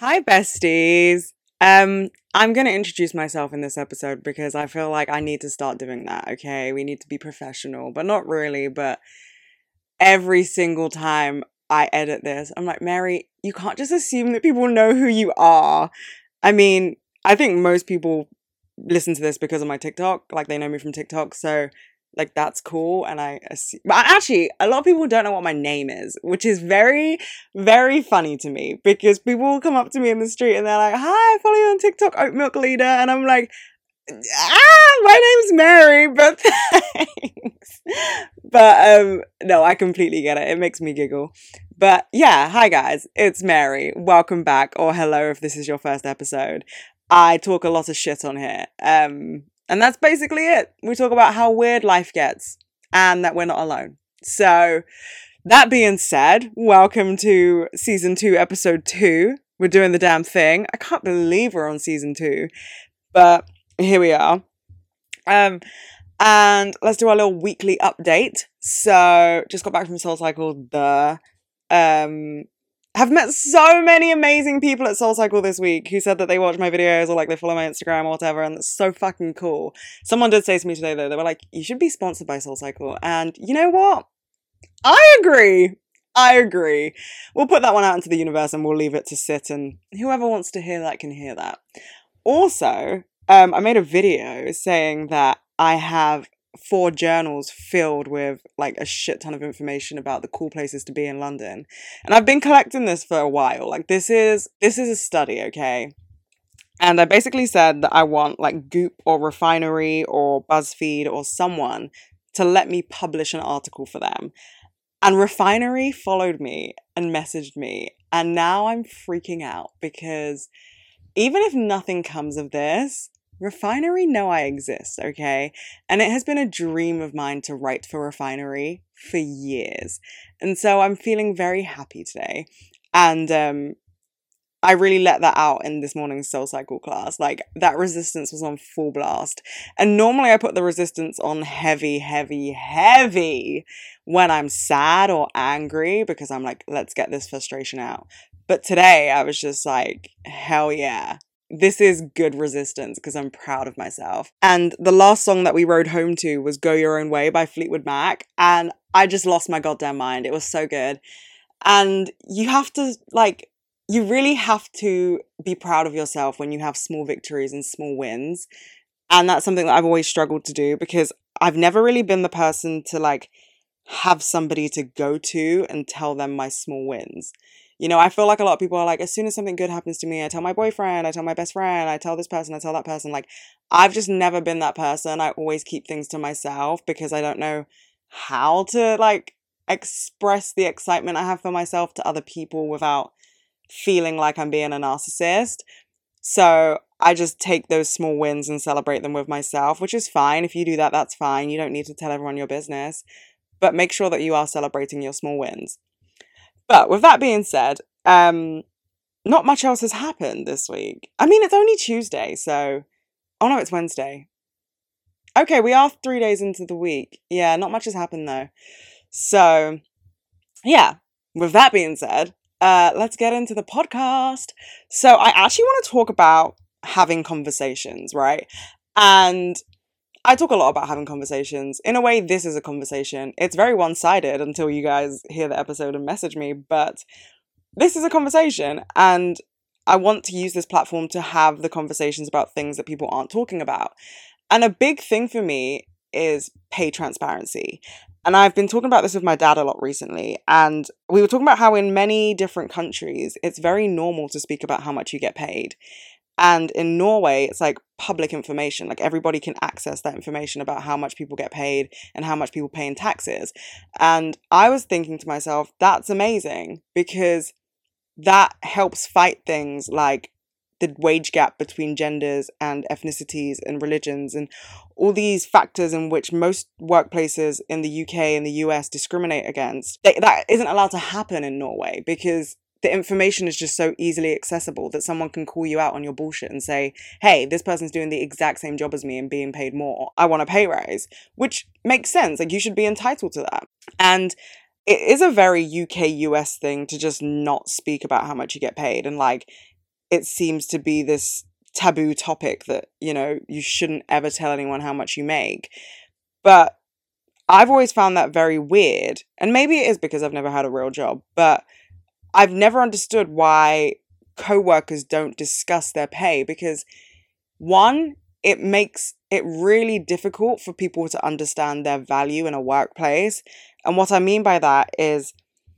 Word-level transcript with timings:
Hi, 0.00 0.20
besties. 0.20 1.34
Um, 1.60 2.08
I'm 2.32 2.54
going 2.54 2.64
to 2.64 2.72
introduce 2.72 3.12
myself 3.12 3.52
in 3.52 3.60
this 3.60 3.76
episode 3.76 4.22
because 4.22 4.54
I 4.54 4.66
feel 4.66 4.88
like 4.88 5.10
I 5.10 5.20
need 5.20 5.42
to 5.42 5.50
start 5.50 5.76
doing 5.76 6.06
that, 6.06 6.26
okay? 6.26 6.72
We 6.72 6.84
need 6.84 7.02
to 7.02 7.06
be 7.06 7.18
professional, 7.18 7.92
but 7.92 8.06
not 8.06 8.26
really. 8.26 8.68
But 8.68 8.98
every 10.00 10.42
single 10.42 10.88
time 10.88 11.44
I 11.68 11.90
edit 11.92 12.24
this, 12.24 12.50
I'm 12.56 12.64
like, 12.64 12.80
Mary, 12.80 13.28
you 13.42 13.52
can't 13.52 13.76
just 13.76 13.92
assume 13.92 14.32
that 14.32 14.42
people 14.42 14.68
know 14.68 14.94
who 14.94 15.06
you 15.06 15.34
are. 15.36 15.90
I 16.42 16.52
mean, 16.52 16.96
I 17.26 17.34
think 17.34 17.58
most 17.58 17.86
people 17.86 18.30
listen 18.78 19.14
to 19.16 19.20
this 19.20 19.36
because 19.36 19.60
of 19.60 19.68
my 19.68 19.76
TikTok, 19.76 20.32
like 20.32 20.46
they 20.46 20.56
know 20.56 20.70
me 20.70 20.78
from 20.78 20.92
TikTok. 20.92 21.34
So 21.34 21.68
like 22.16 22.34
that's 22.34 22.60
cool 22.60 23.04
and 23.04 23.20
i 23.20 23.38
assume, 23.50 23.80
actually 23.90 24.50
a 24.60 24.68
lot 24.68 24.78
of 24.78 24.84
people 24.84 25.06
don't 25.06 25.24
know 25.24 25.32
what 25.32 25.42
my 25.42 25.52
name 25.52 25.88
is 25.88 26.16
which 26.22 26.44
is 26.44 26.60
very 26.60 27.18
very 27.54 28.02
funny 28.02 28.36
to 28.36 28.50
me 28.50 28.80
because 28.84 29.18
people 29.18 29.44
will 29.44 29.60
come 29.60 29.76
up 29.76 29.90
to 29.90 30.00
me 30.00 30.10
in 30.10 30.18
the 30.18 30.28
street 30.28 30.56
and 30.56 30.66
they're 30.66 30.76
like 30.76 30.94
hi 30.94 31.08
i 31.08 31.38
follow 31.42 31.54
you 31.54 31.64
on 31.66 31.78
tiktok 31.78 32.14
oat 32.18 32.34
milk 32.34 32.56
leader 32.56 32.84
and 32.84 33.10
i'm 33.10 33.24
like 33.24 33.50
ah 34.10 35.00
my 35.04 35.36
name's 35.40 35.52
mary 35.52 36.08
but 36.08 36.40
thanks 36.82 37.80
but 38.50 39.00
um 39.00 39.22
no 39.42 39.62
i 39.62 39.74
completely 39.74 40.22
get 40.22 40.36
it 40.36 40.48
it 40.48 40.58
makes 40.58 40.80
me 40.80 40.92
giggle 40.92 41.32
but 41.78 42.08
yeah 42.12 42.48
hi 42.48 42.68
guys 42.68 43.06
it's 43.14 43.42
mary 43.42 43.92
welcome 43.94 44.42
back 44.42 44.72
or 44.76 44.92
hello 44.92 45.30
if 45.30 45.40
this 45.40 45.56
is 45.56 45.68
your 45.68 45.78
first 45.78 46.04
episode 46.04 46.64
I 47.10 47.38
talk 47.38 47.64
a 47.64 47.70
lot 47.70 47.88
of 47.88 47.96
shit 47.96 48.24
on 48.24 48.36
here. 48.36 48.66
Um, 48.80 49.42
and 49.70 49.80
that's 49.80 49.96
basically 49.96 50.48
it. 50.48 50.74
We 50.82 50.96
talk 50.96 51.12
about 51.12 51.32
how 51.32 51.52
weird 51.52 51.84
life 51.84 52.12
gets 52.12 52.58
and 52.92 53.24
that 53.24 53.36
we're 53.36 53.44
not 53.44 53.60
alone. 53.60 53.96
So, 54.22 54.82
that 55.44 55.70
being 55.70 55.96
said, 55.96 56.50
welcome 56.56 57.16
to 57.18 57.68
season 57.74 58.16
two, 58.16 58.36
episode 58.36 58.84
two. 58.84 59.36
We're 59.58 59.68
doing 59.68 59.92
the 59.92 59.98
damn 59.98 60.24
thing. 60.24 60.66
I 60.74 60.76
can't 60.76 61.04
believe 61.04 61.54
we're 61.54 61.70
on 61.70 61.78
season 61.78 62.14
two, 62.14 62.48
but 63.12 63.48
here 63.78 64.00
we 64.00 64.12
are. 64.12 64.42
Um, 65.26 65.60
and 66.18 66.74
let's 66.82 66.98
do 66.98 67.08
our 67.08 67.16
little 67.16 67.40
weekly 67.40 67.78
update. 67.80 68.40
So, 68.58 69.44
just 69.48 69.62
got 69.62 69.72
back 69.72 69.86
from 69.86 69.98
Soul 69.98 70.16
Cycle, 70.16 70.66
the 70.70 71.18
um, 71.70 72.44
have 72.94 73.10
met 73.10 73.30
so 73.32 73.82
many 73.82 74.10
amazing 74.10 74.60
people 74.60 74.86
at 74.86 74.96
Soul 74.96 75.14
Cycle 75.14 75.40
this 75.40 75.60
week 75.60 75.88
who 75.88 76.00
said 76.00 76.18
that 76.18 76.28
they 76.28 76.38
watch 76.38 76.58
my 76.58 76.70
videos 76.70 77.08
or 77.08 77.14
like 77.14 77.28
they 77.28 77.36
follow 77.36 77.54
my 77.54 77.68
Instagram 77.68 78.04
or 78.04 78.10
whatever, 78.10 78.42
and 78.42 78.56
that's 78.56 78.68
so 78.68 78.92
fucking 78.92 79.34
cool. 79.34 79.74
Someone 80.04 80.30
did 80.30 80.44
say 80.44 80.58
to 80.58 80.66
me 80.66 80.74
today 80.74 80.94
though, 80.94 81.08
they 81.08 81.16
were 81.16 81.22
like, 81.22 81.40
you 81.52 81.62
should 81.62 81.78
be 81.78 81.88
sponsored 81.88 82.26
by 82.26 82.38
Soul 82.38 82.56
Cycle. 82.56 82.98
And 83.02 83.34
you 83.38 83.54
know 83.54 83.70
what? 83.70 84.06
I 84.84 85.18
agree. 85.20 85.76
I 86.14 86.34
agree. 86.34 86.94
We'll 87.34 87.46
put 87.46 87.62
that 87.62 87.74
one 87.74 87.84
out 87.84 87.94
into 87.94 88.08
the 88.08 88.18
universe 88.18 88.52
and 88.52 88.64
we'll 88.64 88.76
leave 88.76 88.94
it 88.94 89.06
to 89.06 89.16
sit 89.16 89.50
and 89.50 89.78
whoever 89.92 90.26
wants 90.26 90.50
to 90.52 90.60
hear 90.60 90.80
that 90.80 90.98
can 90.98 91.12
hear 91.12 91.34
that. 91.36 91.60
Also, 92.24 93.04
um, 93.28 93.54
I 93.54 93.60
made 93.60 93.76
a 93.76 93.82
video 93.82 94.50
saying 94.50 95.06
that 95.08 95.38
I 95.58 95.76
have 95.76 96.28
four 96.58 96.90
journals 96.90 97.50
filled 97.50 98.08
with 98.08 98.40
like 98.58 98.76
a 98.78 98.84
shit 98.84 99.20
ton 99.20 99.34
of 99.34 99.42
information 99.42 99.98
about 99.98 100.22
the 100.22 100.28
cool 100.28 100.50
places 100.50 100.84
to 100.84 100.92
be 100.92 101.06
in 101.06 101.20
London. 101.20 101.64
And 102.04 102.14
I've 102.14 102.26
been 102.26 102.40
collecting 102.40 102.84
this 102.84 103.04
for 103.04 103.18
a 103.18 103.28
while. 103.28 103.68
Like 103.68 103.86
this 103.86 104.10
is 104.10 104.48
this 104.60 104.78
is 104.78 104.88
a 104.88 104.96
study, 104.96 105.42
okay? 105.42 105.92
And 106.80 107.00
I 107.00 107.04
basically 107.04 107.46
said 107.46 107.82
that 107.82 107.94
I 107.94 108.02
want 108.04 108.40
like 108.40 108.70
Goop 108.70 108.94
or 109.04 109.20
Refinery 109.20 110.04
or 110.04 110.44
BuzzFeed 110.46 111.06
or 111.06 111.24
someone 111.24 111.90
to 112.34 112.44
let 112.44 112.68
me 112.68 112.82
publish 112.82 113.34
an 113.34 113.40
article 113.40 113.86
for 113.86 114.00
them. 114.00 114.32
And 115.02 115.18
Refinery 115.18 115.92
followed 115.92 116.40
me 116.40 116.74
and 116.96 117.14
messaged 117.14 117.56
me. 117.56 117.96
And 118.12 118.34
now 118.34 118.66
I'm 118.66 118.84
freaking 118.84 119.42
out 119.42 119.70
because 119.80 120.48
even 121.14 121.42
if 121.42 121.54
nothing 121.54 122.02
comes 122.02 122.36
of 122.36 122.50
this, 122.50 123.10
Refinery 123.40 124.06
know 124.06 124.30
I 124.30 124.42
exist, 124.42 124.98
okay? 125.02 125.52
And 125.88 126.02
it 126.02 126.10
has 126.10 126.24
been 126.24 126.38
a 126.38 126.46
dream 126.46 127.00
of 127.00 127.14
mine 127.14 127.40
to 127.42 127.54
write 127.54 127.86
for 127.86 128.04
Refinery 128.04 128.82
for 128.94 129.16
years. 129.16 129.98
And 130.40 130.58
so 130.58 130.80
I'm 130.80 130.94
feeling 130.94 131.34
very 131.34 131.62
happy 131.62 132.04
today. 132.04 132.46
And 132.92 133.30
um 133.30 133.74
I 134.62 134.72
really 134.72 134.98
let 134.98 135.22
that 135.22 135.38
out 135.38 135.64
in 135.64 135.80
this 135.80 135.96
morning's 135.96 136.30
soul 136.30 136.46
cycle 136.46 136.78
class. 136.78 137.18
Like 137.18 137.40
that 137.56 137.78
resistance 137.78 138.30
was 138.30 138.42
on 138.42 138.58
full 138.58 138.92
blast. 138.92 139.40
And 139.78 139.96
normally 139.96 140.32
I 140.32 140.36
put 140.36 140.54
the 140.54 140.62
resistance 140.62 141.18
on 141.18 141.40
heavy, 141.42 142.00
heavy, 142.00 142.52
heavy 142.52 143.64
when 144.04 144.30
I'm 144.30 144.50
sad 144.50 145.10
or 145.10 145.28
angry 145.34 146.04
because 146.04 146.30
I'm 146.30 146.42
like, 146.42 146.62
let's 146.68 146.92
get 146.92 147.10
this 147.10 147.26
frustration 147.26 147.78
out. 147.78 148.06
But 148.46 148.62
today 148.62 149.10
I 149.10 149.22
was 149.22 149.40
just 149.40 149.64
like, 149.64 150.10
hell 150.26 150.70
yeah 150.70 151.20
this 151.50 151.80
is 151.80 152.02
good 152.14 152.34
resistance 152.34 152.98
because 152.98 153.16
I'm 153.16 153.30
proud 153.30 153.66
of 153.66 153.76
myself. 153.76 154.32
And 154.40 154.74
the 154.78 154.92
last 154.92 155.24
song 155.24 155.44
that 155.44 155.54
we 155.54 155.64
rode 155.64 155.88
home 155.88 156.14
to 156.16 156.38
was 156.38 156.56
Go 156.56 156.72
Your 156.72 156.98
Own 156.98 157.10
Way 157.10 157.28
by 157.28 157.44
Fleetwood 157.44 157.84
Mac. 157.84 158.26
And 158.38 158.72
I 158.94 159.06
just 159.06 159.26
lost 159.26 159.50
my 159.50 159.60
goddamn 159.60 159.96
mind. 159.96 160.26
It 160.26 160.32
was 160.32 160.44
so 160.44 160.66
good. 160.66 161.00
And 161.64 162.10
you 162.28 162.48
have 162.48 162.72
to, 162.74 162.94
like, 163.12 163.50
you 163.88 164.04
really 164.04 164.34
have 164.34 164.70
to 164.72 165.20
be 165.44 165.54
proud 165.56 165.86
of 165.86 165.94
yourself 165.94 166.38
when 166.38 166.52
you 166.52 166.60
have 166.60 166.76
small 166.76 167.04
victories 167.04 167.52
and 167.52 167.64
small 167.64 167.96
wins. 167.96 168.46
And 169.10 169.28
that's 169.28 169.44
something 169.44 169.66
that 169.66 169.74
I've 169.74 169.84
always 169.84 170.06
struggled 170.06 170.44
to 170.44 170.52
do 170.52 170.76
because 170.76 171.12
I've 171.40 171.56
never 171.56 171.82
really 171.82 172.02
been 172.02 172.22
the 172.22 172.28
person 172.28 172.84
to, 172.86 173.00
like, 173.00 173.28
have 173.86 174.22
somebody 174.22 174.68
to 174.68 174.84
go 174.84 175.18
to 175.18 175.66
and 175.68 175.88
tell 175.88 176.14
them 176.14 176.36
my 176.36 176.48
small 176.48 176.86
wins. 176.86 177.32
You 177.80 177.88
know, 177.88 177.98
I 177.98 178.10
feel 178.10 178.26
like 178.26 178.40
a 178.40 178.44
lot 178.44 178.52
of 178.52 178.58
people 178.58 178.76
are 178.76 178.84
like, 178.84 179.00
as 179.00 179.10
soon 179.10 179.26
as 179.26 179.34
something 179.34 179.56
good 179.56 179.70
happens 179.70 179.96
to 179.98 180.06
me, 180.06 180.22
I 180.22 180.28
tell 180.28 180.42
my 180.42 180.52
boyfriend, 180.52 181.06
I 181.06 181.12
tell 181.12 181.22
my 181.22 181.32
best 181.32 181.54
friend, 181.54 181.88
I 181.88 181.96
tell 181.96 182.14
this 182.14 182.28
person, 182.28 182.54
I 182.54 182.58
tell 182.58 182.74
that 182.74 182.84
person. 182.84 183.10
Like, 183.10 183.26
I've 183.70 183.94
just 183.94 184.06
never 184.06 184.42
been 184.42 184.58
that 184.58 184.74
person. 184.74 185.18
I 185.18 185.30
always 185.30 185.64
keep 185.64 185.86
things 185.86 186.06
to 186.08 186.18
myself 186.18 186.84
because 186.84 187.10
I 187.10 187.22
don't 187.22 187.38
know 187.38 187.64
how 188.08 188.64
to 188.64 188.96
like 188.96 189.34
express 189.66 190.52
the 190.52 190.66
excitement 190.66 191.16
I 191.16 191.22
have 191.22 191.40
for 191.40 191.50
myself 191.50 191.94
to 191.94 192.06
other 192.06 192.20
people 192.20 192.68
without 192.68 193.14
feeling 193.70 194.18
like 194.18 194.38
I'm 194.38 194.50
being 194.50 194.74
a 194.74 194.76
narcissist. 194.76 195.60
So 196.20 196.80
I 197.00 197.14
just 197.14 197.40
take 197.40 197.68
those 197.68 197.88
small 197.88 198.18
wins 198.18 198.50
and 198.50 198.60
celebrate 198.60 199.02
them 199.02 199.14
with 199.14 199.26
myself, 199.26 199.80
which 199.80 199.94
is 199.94 200.06
fine. 200.06 200.44
If 200.44 200.54
you 200.54 200.66
do 200.66 200.76
that, 200.76 200.92
that's 200.92 201.14
fine. 201.14 201.48
You 201.48 201.56
don't 201.56 201.72
need 201.72 201.86
to 201.86 201.94
tell 201.94 202.12
everyone 202.12 202.36
your 202.36 202.46
business, 202.46 203.04
but 203.58 203.74
make 203.74 203.90
sure 203.90 204.10
that 204.10 204.20
you 204.20 204.34
are 204.34 204.46
celebrating 204.46 205.00
your 205.00 205.14
small 205.14 205.38
wins. 205.38 205.78
But 206.70 206.88
with 206.88 207.02
that 207.02 207.18
being 207.18 207.42
said, 207.42 207.78
um, 208.06 208.62
not 209.24 209.44
much 209.44 209.64
else 209.64 209.80
has 209.80 209.90
happened 209.90 210.46
this 210.46 210.68
week. 210.68 211.10
I 211.18 211.26
mean, 211.26 211.42
it's 211.42 211.52
only 211.52 211.74
Tuesday, 211.74 212.36
so. 212.36 212.84
Oh 213.40 213.48
no, 213.48 213.58
it's 213.58 213.72
Wednesday. 213.72 214.28
Okay, 215.36 215.60
we 215.60 215.72
are 215.72 215.90
three 215.90 216.20
days 216.20 216.40
into 216.40 216.64
the 216.64 216.76
week. 216.76 217.20
Yeah, 217.28 217.56
not 217.56 217.72
much 217.72 217.86
has 217.86 217.94
happened 217.94 218.28
though. 218.28 218.50
So, 219.10 219.80
yeah, 220.64 220.94
with 221.34 221.52
that 221.52 221.72
being 221.72 221.96
said, 221.96 222.34
uh, 222.60 222.92
let's 222.94 223.16
get 223.16 223.32
into 223.32 223.54
the 223.54 223.64
podcast. 223.64 224.50
So, 224.90 225.16
I 225.16 225.30
actually 225.30 225.64
want 225.64 225.84
to 225.84 225.90
talk 225.90 226.08
about 226.08 226.54
having 226.84 227.24
conversations, 227.24 228.14
right? 228.14 228.46
And 228.94 229.56
I 230.24 230.36
talk 230.36 230.50
a 230.50 230.56
lot 230.56 230.68
about 230.68 230.88
having 230.88 231.06
conversations. 231.06 231.80
In 231.84 231.96
a 231.96 232.00
way, 232.00 232.20
this 232.20 232.44
is 232.44 232.54
a 232.54 232.60
conversation. 232.60 233.32
It's 233.38 233.56
very 233.56 233.74
one 233.74 233.94
sided 233.94 234.40
until 234.40 234.70
you 234.70 234.82
guys 234.82 235.22
hear 235.30 235.48
the 235.48 235.58
episode 235.58 235.94
and 235.94 236.04
message 236.04 236.36
me, 236.36 236.52
but 236.52 237.04
this 237.74 237.96
is 237.96 238.04
a 238.04 238.10
conversation. 238.10 238.82
And 238.94 239.38
I 239.86 239.96
want 239.96 240.24
to 240.24 240.36
use 240.36 240.52
this 240.52 240.66
platform 240.66 241.08
to 241.08 241.20
have 241.20 241.62
the 241.62 241.70
conversations 241.70 242.28
about 242.28 242.54
things 242.54 242.76
that 242.76 242.86
people 242.86 243.08
aren't 243.10 243.30
talking 243.30 243.62
about. 243.62 243.92
And 244.50 244.62
a 244.62 244.70
big 244.70 245.00
thing 245.00 245.26
for 245.26 245.40
me 245.40 245.86
is 246.12 246.50
pay 246.70 246.90
transparency. 246.90 247.80
And 248.24 248.36
I've 248.36 248.54
been 248.54 248.68
talking 248.68 248.88
about 248.88 249.02
this 249.02 249.14
with 249.14 249.22
my 249.22 249.36
dad 249.36 249.56
a 249.56 249.64
lot 249.64 249.80
recently. 249.80 250.38
And 250.46 250.86
we 251.08 251.22
were 251.22 251.28
talking 251.28 251.46
about 251.46 251.58
how 251.58 251.74
in 251.74 251.94
many 251.94 252.34
different 252.34 252.70
countries, 252.70 253.38
it's 253.42 253.58
very 253.58 253.88
normal 253.88 254.28
to 254.28 254.40
speak 254.40 254.62
about 254.62 254.82
how 254.82 254.92
much 254.92 255.14
you 255.14 255.18
get 255.18 255.34
paid. 255.34 255.76
And 256.40 256.70
in 256.70 256.96
Norway, 256.96 257.44
it's 257.44 257.60
like 257.60 257.78
public 257.98 258.32
information. 258.32 258.88
Like 258.88 259.00
everybody 259.00 259.38
can 259.38 259.54
access 259.60 260.00
that 260.00 260.14
information 260.14 260.62
about 260.62 260.82
how 260.82 260.96
much 260.96 261.14
people 261.14 261.36
get 261.36 261.52
paid 261.52 261.92
and 262.14 262.24
how 262.24 262.34
much 262.34 262.50
people 262.50 262.70
pay 262.70 262.86
in 262.86 262.94
taxes. 262.94 263.52
And 263.98 264.38
I 264.50 264.70
was 264.70 264.84
thinking 264.84 265.18
to 265.18 265.28
myself, 265.28 265.70
that's 265.78 266.08
amazing 266.08 266.80
because 266.94 267.52
that 268.16 268.54
helps 268.62 269.06
fight 269.06 269.42
things 269.46 269.88
like 269.88 270.30
the 270.80 270.94
wage 270.98 271.30
gap 271.30 271.58
between 271.58 271.94
genders 271.94 272.50
and 272.58 272.86
ethnicities 272.90 273.58
and 273.66 273.82
religions 273.82 274.34
and 274.34 274.48
all 274.96 275.12
these 275.12 275.44
factors 275.44 275.92
in 275.92 276.08
which 276.08 276.32
most 276.32 276.68
workplaces 276.80 277.60
in 277.68 277.82
the 277.82 278.02
UK 278.02 278.14
and 278.14 278.46
the 278.46 278.64
US 278.64 278.88
discriminate 278.88 279.46
against. 279.46 279.98
That 280.04 280.46
isn't 280.48 280.66
allowed 280.66 280.92
to 280.92 280.98
happen 280.98 281.44
in 281.44 281.58
Norway 281.58 282.02
because 282.06 282.56
the 282.82 282.92
information 282.92 283.46
is 283.46 283.56
just 283.56 283.76
so 283.76 283.94
easily 283.98 284.34
accessible 284.34 284.88
that 284.90 285.02
someone 285.02 285.28
can 285.28 285.44
call 285.44 285.66
you 285.66 285.78
out 285.78 285.94
on 285.94 286.02
your 286.02 286.12
bullshit 286.12 286.50
and 286.50 286.62
say, 286.62 286.94
hey, 287.20 287.44
this 287.44 287.62
person's 287.62 287.90
doing 287.90 288.08
the 288.08 288.22
exact 288.22 288.60
same 288.60 288.76
job 288.76 288.94
as 288.94 289.04
me 289.04 289.18
and 289.18 289.28
being 289.28 289.52
paid 289.52 289.74
more. 289.74 290.10
I 290.16 290.26
want 290.26 290.42
a 290.42 290.46
pay 290.46 290.66
rise, 290.66 291.06
which 291.34 291.66
makes 291.84 292.10
sense. 292.10 292.38
Like, 292.38 292.52
you 292.52 292.60
should 292.60 292.74
be 292.74 292.86
entitled 292.86 293.32
to 293.32 293.42
that. 293.42 293.68
And 293.98 294.34
it 294.86 295.00
is 295.00 295.20
a 295.20 295.30
very 295.30 295.64
UK 295.64 296.08
US 296.08 296.56
thing 296.56 296.86
to 296.86 296.98
just 296.98 297.20
not 297.22 297.68
speak 297.68 298.02
about 298.02 298.26
how 298.26 298.34
much 298.34 298.54
you 298.54 298.60
get 298.60 298.76
paid. 298.76 299.06
And 299.06 299.18
like, 299.18 299.46
it 300.10 300.24
seems 300.24 300.66
to 300.68 300.78
be 300.78 301.02
this 301.02 301.44
taboo 301.74 302.14
topic 302.14 302.64
that, 302.64 302.86
you 302.98 303.14
know, 303.14 303.38
you 303.46 303.60
shouldn't 303.60 304.04
ever 304.08 304.30
tell 304.30 304.52
anyone 304.52 304.80
how 304.80 304.92
much 304.92 305.16
you 305.16 305.24
make. 305.24 305.70
But 306.42 306.76
I've 307.48 307.70
always 307.70 307.92
found 307.92 308.16
that 308.16 308.32
very 308.32 308.58
weird. 308.58 309.22
And 309.38 309.52
maybe 309.52 309.78
it 309.80 309.90
is 309.90 309.98
because 309.98 310.22
I've 310.22 310.32
never 310.32 310.50
had 310.50 310.64
a 310.64 310.70
real 310.70 310.90
job, 310.90 311.22
but 311.34 311.64
I've 312.32 312.52
never 312.52 312.80
understood 312.80 313.28
why 313.28 313.94
co-workers 314.36 315.04
don't 315.04 315.36
discuss 315.36 315.92
their 315.92 316.06
pay 316.06 316.44
because 316.44 316.84
one, 317.58 318.16
it 318.42 318.60
makes 318.60 319.14
it 319.30 319.44
really 319.44 319.98
difficult 319.98 320.60
for 320.60 320.72
people 320.72 321.08
to 321.08 321.24
understand 321.24 321.84
their 321.84 321.98
value 321.98 322.46
in 322.46 322.54
a 322.54 322.60
workplace. 322.60 323.42
And 323.84 323.96
what 323.96 324.10
I 324.10 324.18
mean 324.18 324.42
by 324.42 324.58
that 324.58 324.90
is 324.98 325.34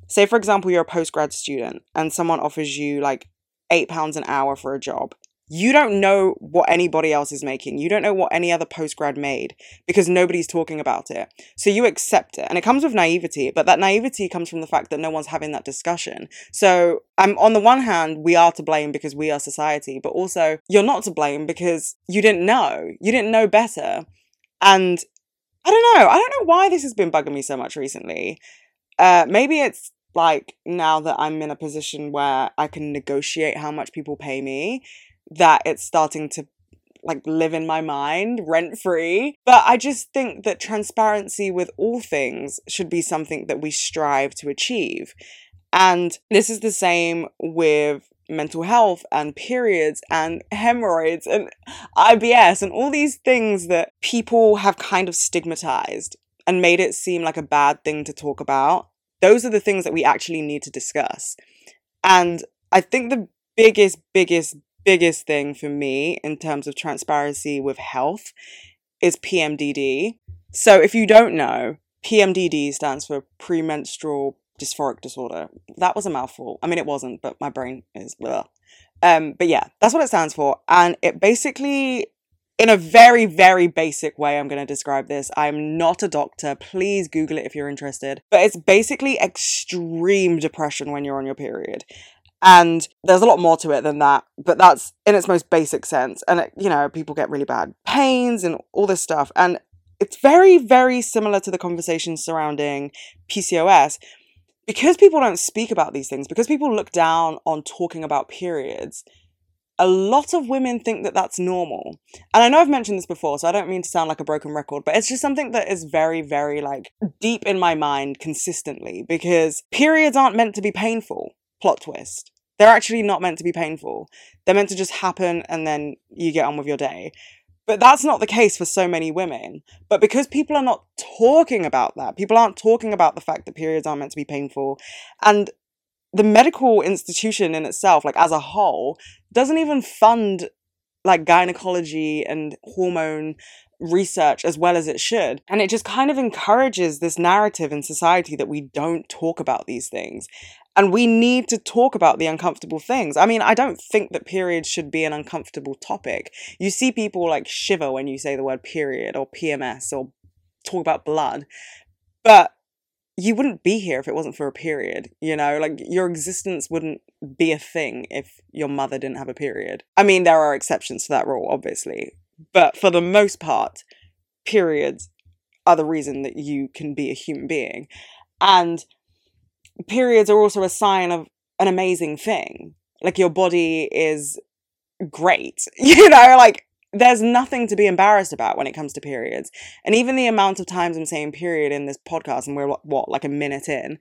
say 0.08 0.26
for 0.26 0.36
example 0.36 0.70
you're 0.70 0.82
a 0.82 0.86
postgrad 0.86 1.32
student 1.32 1.82
and 1.94 2.12
someone 2.12 2.38
offers 2.38 2.76
you 2.76 3.00
like 3.00 3.28
8 3.70 3.88
pounds 3.88 4.16
an 4.16 4.24
hour 4.26 4.56
for 4.56 4.74
a 4.74 4.80
job 4.80 5.14
you 5.54 5.70
don't 5.70 6.00
know 6.00 6.34
what 6.38 6.70
anybody 6.70 7.12
else 7.12 7.30
is 7.30 7.44
making. 7.44 7.76
You 7.76 7.90
don't 7.90 8.00
know 8.00 8.14
what 8.14 8.32
any 8.32 8.50
other 8.50 8.64
postgrad 8.64 9.18
made 9.18 9.54
because 9.86 10.08
nobody's 10.08 10.46
talking 10.46 10.80
about 10.80 11.10
it. 11.10 11.30
So 11.58 11.68
you 11.68 11.84
accept 11.84 12.38
it. 12.38 12.46
And 12.48 12.56
it 12.56 12.62
comes 12.62 12.82
with 12.82 12.94
naivety, 12.94 13.52
but 13.54 13.66
that 13.66 13.78
naivety 13.78 14.30
comes 14.30 14.48
from 14.48 14.62
the 14.62 14.66
fact 14.66 14.88
that 14.88 14.98
no 14.98 15.10
one's 15.10 15.26
having 15.26 15.52
that 15.52 15.66
discussion. 15.66 16.30
So 16.52 17.00
I'm 17.18 17.32
um, 17.32 17.38
on 17.38 17.52
the 17.52 17.60
one 17.60 17.82
hand, 17.82 18.24
we 18.24 18.34
are 18.34 18.50
to 18.52 18.62
blame 18.62 18.92
because 18.92 19.14
we 19.14 19.30
are 19.30 19.38
society, 19.38 20.00
but 20.02 20.14
also 20.14 20.56
you're 20.70 20.82
not 20.82 21.02
to 21.02 21.10
blame 21.10 21.44
because 21.44 21.96
you 22.08 22.22
didn't 22.22 22.46
know. 22.46 22.88
You 23.02 23.12
didn't 23.12 23.30
know 23.30 23.46
better. 23.46 24.06
And 24.62 24.98
I 25.66 25.70
don't 25.70 26.00
know. 26.00 26.08
I 26.08 26.16
don't 26.16 26.32
know 26.40 26.46
why 26.46 26.70
this 26.70 26.82
has 26.82 26.94
been 26.94 27.10
bugging 27.10 27.34
me 27.34 27.42
so 27.42 27.58
much 27.58 27.76
recently. 27.76 28.38
Uh, 28.98 29.26
maybe 29.28 29.60
it's 29.60 29.92
like 30.14 30.54
now 30.64 30.98
that 31.00 31.16
I'm 31.18 31.42
in 31.42 31.50
a 31.50 31.56
position 31.56 32.10
where 32.10 32.50
I 32.56 32.68
can 32.68 32.90
negotiate 32.90 33.58
how 33.58 33.70
much 33.70 33.92
people 33.92 34.16
pay 34.16 34.40
me 34.40 34.82
that 35.36 35.62
it's 35.64 35.84
starting 35.84 36.28
to 36.30 36.46
like 37.04 37.22
live 37.26 37.52
in 37.52 37.66
my 37.66 37.80
mind 37.80 38.40
rent 38.46 38.78
free. 38.78 39.36
But 39.44 39.64
I 39.66 39.76
just 39.76 40.12
think 40.12 40.44
that 40.44 40.60
transparency 40.60 41.50
with 41.50 41.70
all 41.76 42.00
things 42.00 42.60
should 42.68 42.88
be 42.88 43.02
something 43.02 43.46
that 43.46 43.60
we 43.60 43.70
strive 43.70 44.34
to 44.36 44.48
achieve. 44.48 45.14
And 45.72 46.16
this 46.30 46.50
is 46.50 46.60
the 46.60 46.70
same 46.70 47.28
with 47.40 48.08
mental 48.28 48.62
health 48.62 49.04
and 49.10 49.34
periods 49.34 50.00
and 50.10 50.42
hemorrhoids 50.52 51.26
and 51.26 51.50
IBS 51.96 52.62
and 52.62 52.72
all 52.72 52.90
these 52.90 53.16
things 53.16 53.68
that 53.68 53.92
people 54.00 54.56
have 54.56 54.76
kind 54.78 55.08
of 55.08 55.16
stigmatized 55.16 56.16
and 56.46 56.62
made 56.62 56.80
it 56.80 56.94
seem 56.94 57.22
like 57.22 57.36
a 57.36 57.42
bad 57.42 57.82
thing 57.84 58.04
to 58.04 58.12
talk 58.12 58.40
about. 58.40 58.88
Those 59.20 59.44
are 59.44 59.50
the 59.50 59.60
things 59.60 59.84
that 59.84 59.92
we 59.92 60.04
actually 60.04 60.42
need 60.42 60.62
to 60.62 60.70
discuss. 60.70 61.36
And 62.02 62.44
I 62.70 62.80
think 62.80 63.10
the 63.10 63.28
biggest, 63.56 63.98
biggest, 64.12 64.56
biggest 64.84 65.26
thing 65.26 65.54
for 65.54 65.68
me 65.68 66.18
in 66.22 66.36
terms 66.36 66.66
of 66.66 66.74
transparency 66.74 67.60
with 67.60 67.78
health 67.78 68.32
is 69.00 69.16
PMDD. 69.16 70.18
So 70.52 70.80
if 70.80 70.94
you 70.94 71.06
don't 71.06 71.34
know, 71.34 71.76
PMDD 72.04 72.72
stands 72.72 73.06
for 73.06 73.24
premenstrual 73.38 74.36
dysphoric 74.60 75.00
disorder. 75.00 75.48
That 75.76 75.96
was 75.96 76.06
a 76.06 76.10
mouthful. 76.10 76.58
I 76.62 76.66
mean, 76.66 76.78
it 76.78 76.86
wasn't, 76.86 77.22
but 77.22 77.40
my 77.40 77.50
brain 77.50 77.82
is. 77.94 78.14
Blah. 78.14 78.44
Um, 79.02 79.32
but 79.32 79.48
yeah, 79.48 79.68
that's 79.80 79.94
what 79.94 80.02
it 80.02 80.08
stands 80.08 80.34
for. 80.34 80.60
And 80.68 80.96
it 81.02 81.20
basically, 81.20 82.06
in 82.58 82.68
a 82.68 82.76
very, 82.76 83.26
very 83.26 83.66
basic 83.66 84.18
way, 84.18 84.38
I'm 84.38 84.48
going 84.48 84.60
to 84.60 84.66
describe 84.66 85.08
this. 85.08 85.30
I'm 85.36 85.76
not 85.76 86.02
a 86.02 86.08
doctor. 86.08 86.54
Please 86.54 87.08
Google 87.08 87.38
it 87.38 87.46
if 87.46 87.54
you're 87.54 87.68
interested. 87.68 88.22
But 88.30 88.40
it's 88.40 88.56
basically 88.56 89.18
extreme 89.18 90.38
depression 90.38 90.92
when 90.92 91.04
you're 91.04 91.18
on 91.18 91.26
your 91.26 91.34
period. 91.34 91.84
And 92.42 92.86
there's 93.04 93.22
a 93.22 93.26
lot 93.26 93.38
more 93.38 93.56
to 93.58 93.70
it 93.70 93.82
than 93.82 94.00
that, 94.00 94.24
but 94.36 94.58
that's 94.58 94.92
in 95.06 95.14
its 95.14 95.28
most 95.28 95.48
basic 95.48 95.86
sense. 95.86 96.24
And, 96.26 96.40
it, 96.40 96.52
you 96.58 96.68
know, 96.68 96.88
people 96.88 97.14
get 97.14 97.30
really 97.30 97.44
bad 97.44 97.74
pains 97.86 98.42
and 98.42 98.58
all 98.72 98.86
this 98.86 99.00
stuff. 99.00 99.30
And 99.36 99.60
it's 100.00 100.20
very, 100.20 100.58
very 100.58 101.00
similar 101.00 101.38
to 101.38 101.50
the 101.52 101.58
conversation 101.58 102.16
surrounding 102.16 102.90
PCOS. 103.30 103.98
Because 104.66 104.96
people 104.96 105.20
don't 105.20 105.38
speak 105.38 105.70
about 105.70 105.92
these 105.92 106.08
things, 106.08 106.28
because 106.28 106.46
people 106.46 106.74
look 106.74 106.92
down 106.92 107.38
on 107.44 107.62
talking 107.62 108.04
about 108.04 108.28
periods, 108.28 109.04
a 109.78 109.86
lot 109.86 110.34
of 110.34 110.48
women 110.48 110.80
think 110.80 111.04
that 111.04 111.14
that's 111.14 111.38
normal. 111.38 111.98
And 112.34 112.42
I 112.42 112.48
know 112.48 112.58
I've 112.58 112.68
mentioned 112.68 112.98
this 112.98 113.06
before, 113.06 113.38
so 113.38 113.48
I 113.48 113.52
don't 113.52 113.68
mean 113.68 113.82
to 113.82 113.88
sound 113.88 114.08
like 114.08 114.20
a 114.20 114.24
broken 114.24 114.52
record, 114.52 114.84
but 114.84 114.96
it's 114.96 115.08
just 115.08 115.22
something 115.22 115.52
that 115.52 115.70
is 115.70 115.84
very, 115.84 116.22
very 116.22 116.60
like 116.60 116.92
deep 117.20 117.42
in 117.44 117.58
my 117.58 117.74
mind 117.74 118.18
consistently 118.18 119.04
because 119.08 119.62
periods 119.72 120.16
aren't 120.16 120.36
meant 120.36 120.54
to 120.56 120.62
be 120.62 120.72
painful. 120.72 121.32
Plot 121.60 121.80
twist. 121.80 122.31
They're 122.58 122.68
actually 122.68 123.02
not 123.02 123.22
meant 123.22 123.38
to 123.38 123.44
be 123.44 123.52
painful. 123.52 124.08
They're 124.44 124.54
meant 124.54 124.68
to 124.70 124.76
just 124.76 124.92
happen 124.92 125.42
and 125.48 125.66
then 125.66 125.96
you 126.10 126.32
get 126.32 126.44
on 126.44 126.56
with 126.56 126.66
your 126.66 126.76
day. 126.76 127.12
But 127.66 127.80
that's 127.80 128.04
not 128.04 128.20
the 128.20 128.26
case 128.26 128.56
for 128.56 128.64
so 128.64 128.88
many 128.88 129.10
women. 129.10 129.62
But 129.88 130.00
because 130.00 130.26
people 130.26 130.56
are 130.56 130.62
not 130.62 130.84
talking 131.18 131.64
about 131.64 131.94
that, 131.96 132.16
people 132.16 132.36
aren't 132.36 132.56
talking 132.56 132.92
about 132.92 133.14
the 133.14 133.20
fact 133.20 133.46
that 133.46 133.54
periods 133.54 133.86
aren't 133.86 134.00
meant 134.00 134.12
to 134.12 134.16
be 134.16 134.24
painful. 134.24 134.78
And 135.22 135.50
the 136.12 136.24
medical 136.24 136.82
institution 136.82 137.54
in 137.54 137.64
itself, 137.64 138.04
like 138.04 138.16
as 138.16 138.32
a 138.32 138.40
whole, 138.40 138.98
doesn't 139.32 139.58
even 139.58 139.80
fund 139.80 140.50
like 141.04 141.24
gynecology 141.24 142.24
and 142.24 142.56
hormone 142.64 143.34
research 143.80 144.44
as 144.44 144.56
well 144.56 144.76
as 144.76 144.86
it 144.86 145.00
should. 145.00 145.42
And 145.48 145.60
it 145.60 145.68
just 145.68 145.84
kind 145.84 146.10
of 146.10 146.18
encourages 146.18 147.00
this 147.00 147.18
narrative 147.18 147.72
in 147.72 147.82
society 147.82 148.36
that 148.36 148.48
we 148.48 148.60
don't 148.60 149.08
talk 149.08 149.40
about 149.40 149.66
these 149.66 149.88
things. 149.88 150.26
And 150.74 150.92
we 150.92 151.06
need 151.06 151.48
to 151.48 151.58
talk 151.58 151.94
about 151.94 152.18
the 152.18 152.26
uncomfortable 152.26 152.78
things. 152.78 153.16
I 153.16 153.26
mean, 153.26 153.42
I 153.42 153.52
don't 153.52 153.80
think 153.90 154.12
that 154.12 154.24
periods 154.24 154.68
should 154.68 154.90
be 154.90 155.04
an 155.04 155.12
uncomfortable 155.12 155.74
topic. 155.74 156.32
You 156.58 156.70
see 156.70 156.92
people 156.92 157.28
like 157.28 157.46
shiver 157.46 157.92
when 157.92 158.06
you 158.06 158.16
say 158.16 158.36
the 158.36 158.44
word 158.44 158.62
period 158.62 159.16
or 159.16 159.28
PMS 159.28 159.92
or 159.92 160.12
talk 160.64 160.80
about 160.80 161.04
blood. 161.04 161.44
But 162.24 162.54
you 163.16 163.34
wouldn't 163.34 163.62
be 163.62 163.78
here 163.78 164.00
if 164.00 164.08
it 164.08 164.14
wasn't 164.14 164.36
for 164.36 164.46
a 164.46 164.52
period, 164.52 165.10
you 165.20 165.36
know? 165.36 165.58
Like 165.58 165.80
your 165.86 166.06
existence 166.06 166.70
wouldn't 166.70 167.02
be 167.36 167.52
a 167.52 167.58
thing 167.58 168.06
if 168.10 168.40
your 168.52 168.68
mother 168.68 168.98
didn't 168.98 169.18
have 169.18 169.28
a 169.28 169.34
period. 169.34 169.84
I 169.96 170.02
mean, 170.02 170.24
there 170.24 170.40
are 170.40 170.54
exceptions 170.54 171.04
to 171.04 171.08
that 171.10 171.26
rule, 171.26 171.48
obviously. 171.50 172.12
But 172.52 172.76
for 172.76 172.90
the 172.90 173.02
most 173.02 173.38
part, 173.38 173.84
periods 174.44 175.10
are 175.66 175.76
the 175.76 175.84
reason 175.84 176.22
that 176.22 176.36
you 176.36 176.68
can 176.74 176.94
be 176.94 177.10
a 177.10 177.14
human 177.14 177.46
being. 177.46 177.86
And 178.40 178.84
periods 179.88 180.30
are 180.30 180.38
also 180.38 180.62
a 180.62 180.68
sign 180.68 181.12
of 181.12 181.26
an 181.58 181.68
amazing 181.68 182.16
thing. 182.16 182.74
Like 183.02 183.18
your 183.18 183.30
body 183.30 183.88
is 183.92 184.40
great. 185.10 185.66
You 185.78 186.08
know, 186.08 186.34
like 186.38 186.66
there's 186.92 187.22
nothing 187.22 187.66
to 187.68 187.76
be 187.76 187.86
embarrassed 187.86 188.32
about 188.32 188.58
when 188.58 188.66
it 188.66 188.74
comes 188.74 188.92
to 188.92 189.00
periods. 189.00 189.50
And 189.84 189.94
even 189.94 190.16
the 190.16 190.26
amount 190.26 190.60
of 190.60 190.66
times 190.66 190.96
I'm 190.96 191.06
saying 191.06 191.32
period 191.32 191.72
in 191.72 191.86
this 191.86 191.98
podcast, 192.06 192.46
and 192.46 192.56
we're 192.56 192.68
what, 192.68 193.08
like 193.08 193.24
a 193.24 193.30
minute 193.30 193.68
in, 193.68 193.98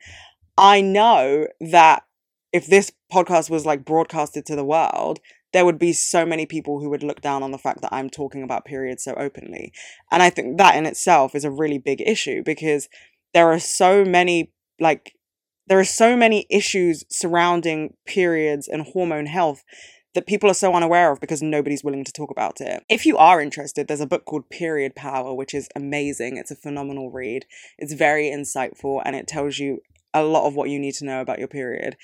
I 0.57 0.81
know 0.81 1.47
that 1.61 2.03
if 2.51 2.67
this 2.67 2.91
podcast 3.11 3.49
was 3.49 3.65
like 3.65 3.85
broadcasted 3.85 4.45
to 4.45 4.55
the 4.55 4.65
world, 4.65 5.19
there 5.53 5.65
would 5.65 5.79
be 5.79 5.93
so 5.93 6.25
many 6.25 6.45
people 6.45 6.79
who 6.79 6.89
would 6.89 7.03
look 7.03 7.21
down 7.21 7.43
on 7.43 7.51
the 7.51 7.57
fact 7.57 7.81
that 7.81 7.93
I'm 7.93 8.09
talking 8.09 8.43
about 8.43 8.65
periods 8.65 9.03
so 9.03 9.13
openly. 9.15 9.71
And 10.09 10.21
I 10.21 10.29
think 10.29 10.57
that 10.57 10.75
in 10.75 10.85
itself 10.85 11.35
is 11.35 11.45
a 11.45 11.51
really 11.51 11.77
big 11.77 12.01
issue 12.01 12.43
because 12.43 12.89
there 13.33 13.51
are 13.51 13.59
so 13.59 14.03
many 14.03 14.51
like 14.79 15.13
there 15.67 15.79
are 15.79 15.85
so 15.85 16.17
many 16.17 16.45
issues 16.49 17.05
surrounding 17.09 17.93
periods 18.05 18.67
and 18.67 18.81
hormone 18.81 19.27
health 19.27 19.63
that 20.13 20.27
people 20.27 20.49
are 20.49 20.55
so 20.55 20.73
unaware 20.73 21.11
of 21.11 21.19
because 21.19 21.41
nobody's 21.41 21.83
willing 21.83 22.03
to 22.03 22.11
talk 22.11 22.31
about 22.31 22.59
it. 22.59 22.83
If 22.89 23.05
you 23.05 23.17
are 23.17 23.41
interested, 23.41 23.87
there's 23.87 24.01
a 24.01 24.07
book 24.07 24.25
called 24.25 24.49
Period 24.49 24.95
Power, 24.95 25.33
which 25.33 25.53
is 25.53 25.69
amazing. 25.75 26.37
It's 26.37 26.51
a 26.51 26.55
phenomenal 26.55 27.11
read. 27.11 27.45
It's 27.77 27.93
very 27.93 28.25
insightful 28.25 29.01
and 29.05 29.15
it 29.15 29.27
tells 29.27 29.59
you 29.59 29.79
a 30.13 30.23
lot 30.23 30.47
of 30.47 30.55
what 30.55 30.69
you 30.69 30.79
need 30.79 30.95
to 30.95 31.05
know 31.05 31.21
about 31.21 31.39
your 31.39 31.47
period. 31.47 31.95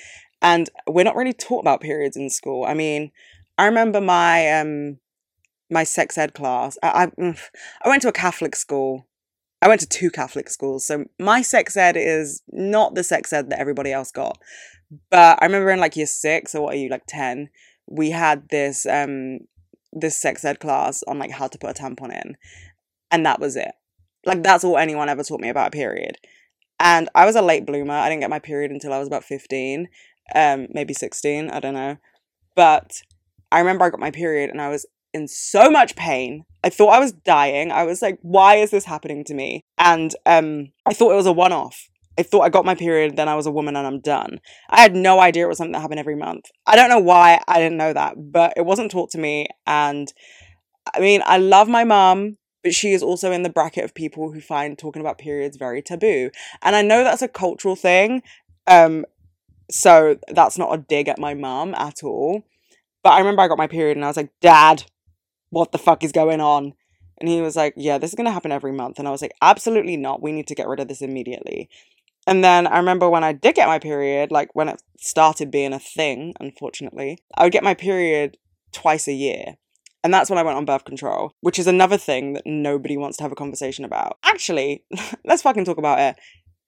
And 0.42 0.70
we're 0.88 1.04
not 1.04 1.16
really 1.16 1.34
taught 1.34 1.62
about 1.62 1.82
periods 1.82 2.16
in 2.16 2.30
school. 2.30 2.64
I 2.66 2.74
mean, 2.74 3.12
I 3.58 3.66
remember 3.66 4.00
my 4.00 4.52
um 4.52 5.00
my 5.70 5.84
sex 5.84 6.18
ed 6.18 6.34
class. 6.34 6.78
I 6.82 7.04
I, 7.04 7.06
mm, 7.08 7.40
I 7.84 7.90
went 7.90 8.04
to 8.04 8.08
a 8.08 8.14
Catholic 8.14 8.56
school 8.56 9.08
I 9.62 9.68
went 9.68 9.82
to 9.82 9.88
two 9.88 10.12
Catholic 10.12 10.50
schools, 10.50 10.86
so 10.86 11.06
my 11.20 11.42
sex 11.42 11.76
ed 11.76 11.98
is 11.98 12.44
not 12.52 12.94
the 12.94 13.04
sex 13.04 13.34
ed 13.34 13.50
that 13.50 13.60
everybody 13.60 13.92
else 13.92 14.12
got. 14.12 14.38
But 15.10 15.40
I 15.42 15.46
remember 15.46 15.72
in 15.72 15.80
like 15.80 15.96
year 15.96 16.06
six, 16.06 16.54
or 16.54 16.64
what 16.64 16.76
are 16.76 16.78
you, 16.78 16.90
like 16.90 17.06
10, 17.08 17.50
we 17.88 18.12
had 18.12 18.50
this 18.50 18.86
um 18.86 19.40
this 19.94 20.18
sex 20.18 20.44
ed 20.46 20.60
class 20.60 21.04
on 21.08 21.20
like 21.20 21.32
how 21.32 21.48
to 21.48 21.58
put 21.58 21.70
a 21.70 21.82
tampon 21.82 22.12
in. 22.12 22.38
And 23.10 23.26
that 23.26 23.40
was 23.40 23.56
it. 23.56 23.72
Like 24.26 24.44
that's 24.44 24.64
all 24.64 24.78
anyone 24.78 25.10
ever 25.10 25.24
taught 25.24 25.40
me 25.40 25.50
about 25.50 25.72
period. 25.72 26.18
And 26.80 27.10
I 27.16 27.26
was 27.26 27.36
a 27.36 27.42
late 27.42 27.66
bloomer. 27.66 27.94
I 27.94 28.10
didn't 28.10 28.22
get 28.22 28.30
my 28.30 28.40
period 28.40 28.72
until 28.72 28.94
I 28.94 29.00
was 29.00 29.08
about 29.08 29.24
15, 29.24 29.88
um, 30.36 30.68
maybe 30.72 30.94
16, 30.94 31.50
I 31.50 31.60
don't 31.60 31.74
know. 31.74 31.98
But 32.56 33.02
I 33.52 33.60
remember 33.60 33.86
I 33.86 33.90
got 33.90 34.00
my 34.00 34.12
period 34.12 34.50
and 34.50 34.62
I 34.62 34.70
was 34.70 34.86
in 35.14 35.28
so 35.28 35.72
much 35.72 35.96
pain. 35.96 36.44
I 36.64 36.70
thought 36.70 36.90
I 36.90 37.00
was 37.00 37.14
dying. 37.14 37.72
I 37.72 37.84
was 37.84 38.02
like, 38.02 38.20
why 38.22 38.56
is 38.56 38.72
this 38.72 38.86
happening 38.86 39.24
to 39.26 39.34
me? 39.34 39.62
And 39.78 40.14
um, 40.26 40.72
I 40.86 40.94
thought 40.94 41.14
it 41.14 41.16
was 41.16 41.26
a 41.26 41.32
one 41.32 41.54
off. 41.54 41.90
I 42.18 42.24
thought 42.24 42.42
I 42.42 42.50
got 42.50 42.66
my 42.66 42.76
period, 42.76 43.16
then 43.16 43.30
I 43.30 43.36
was 43.36 43.46
a 43.46 43.52
woman 43.52 43.76
and 43.76 43.86
I'm 43.86 44.00
done. 44.00 44.40
I 44.70 44.82
had 44.82 44.96
no 44.96 45.20
idea 45.20 45.46
it 45.46 45.50
was 45.50 45.58
something 45.58 45.74
that 45.74 45.82
happened 45.82 46.00
every 46.00 46.16
month. 46.16 46.46
I 46.66 46.76
don't 46.76 46.90
know 46.90 47.00
why 47.00 47.42
I 47.48 47.60
didn't 47.60 47.78
know 47.78 47.94
that, 47.94 48.16
but 48.32 48.54
it 48.58 48.66
wasn't 48.66 48.92
taught 48.92 49.12
to 49.12 49.20
me. 49.20 49.48
And 49.68 50.12
I 50.94 51.00
mean, 51.00 51.22
I 51.26 51.38
love 51.38 51.68
my 51.68 51.84
mom, 51.84 52.38
but 52.64 52.74
she 52.74 52.94
is 52.94 53.04
also 53.04 53.32
in 53.32 53.44
the 53.44 53.50
bracket 53.50 53.84
of 53.84 53.94
people 53.94 54.32
who 54.32 54.42
find 54.42 54.78
talking 54.78 55.02
about 55.02 55.20
periods 55.20 55.58
very 55.58 55.82
taboo. 55.82 56.32
And 56.64 56.76
I 56.76 56.82
know 56.82 57.04
that's 57.04 57.22
a 57.22 57.28
cultural 57.28 57.76
thing. 57.76 58.24
Um, 58.66 59.06
so 59.70 60.18
that's 60.30 60.58
not 60.58 60.74
a 60.74 60.78
dig 60.78 61.08
at 61.08 61.20
my 61.20 61.34
mom 61.34 61.76
at 61.76 62.04
all. 62.04 62.44
But 63.04 63.14
I 63.14 63.20
remember 63.20 63.42
I 63.42 63.48
got 63.48 63.58
my 63.58 63.68
period 63.68 63.96
and 63.96 64.04
I 64.04 64.08
was 64.08 64.18
like, 64.18 64.32
Dad, 64.42 64.86
what 65.50 65.72
the 65.72 65.78
fuck 65.78 66.04
is 66.04 66.12
going 66.12 66.42
on? 66.42 66.74
And 67.20 67.30
he 67.30 67.42
was 67.42 67.56
like, 67.56 67.74
Yeah, 67.78 67.98
this 67.98 68.12
is 68.12 68.16
going 68.16 68.26
to 68.26 68.32
happen 68.32 68.52
every 68.52 68.72
month. 68.72 69.00
And 69.00 69.08
I 69.08 69.12
was 69.12 69.22
like, 69.22 69.34
Absolutely 69.42 69.98
not. 69.98 70.22
We 70.22 70.32
need 70.32 70.48
to 70.48 70.56
get 70.56 70.68
rid 70.68 70.80
of 70.80 70.88
this 70.88 71.02
immediately. 71.02 71.70
And 72.28 72.44
then 72.44 72.68
I 72.68 72.78
remember 72.78 73.10
when 73.10 73.24
I 73.24 73.32
did 73.32 73.56
get 73.56 73.70
my 73.70 73.80
period, 73.80 74.32
like 74.32 74.54
when 74.54 74.68
it 74.68 74.82
started 75.00 75.50
being 75.50 75.74
a 75.74 75.80
thing, 75.80 76.34
unfortunately, 76.42 77.20
I 77.36 77.44
would 77.44 77.54
get 77.54 77.64
my 77.64 77.74
period 77.74 78.38
twice 78.74 79.08
a 79.08 79.14
year. 79.14 79.56
And 80.04 80.14
that's 80.14 80.30
when 80.30 80.38
I 80.38 80.44
went 80.44 80.58
on 80.58 80.66
birth 80.66 80.86
control, 80.86 81.34
which 81.40 81.58
is 81.58 81.68
another 81.68 81.98
thing 81.98 82.34
that 82.34 82.46
nobody 82.46 82.98
wants 82.98 83.18
to 83.18 83.24
have 83.24 83.32
a 83.32 83.36
conversation 83.36 83.86
about. 83.86 84.18
Actually, 84.24 84.84
let's 85.26 85.42
fucking 85.42 85.66
talk 85.66 85.78
about 85.78 86.00
it. 86.00 86.16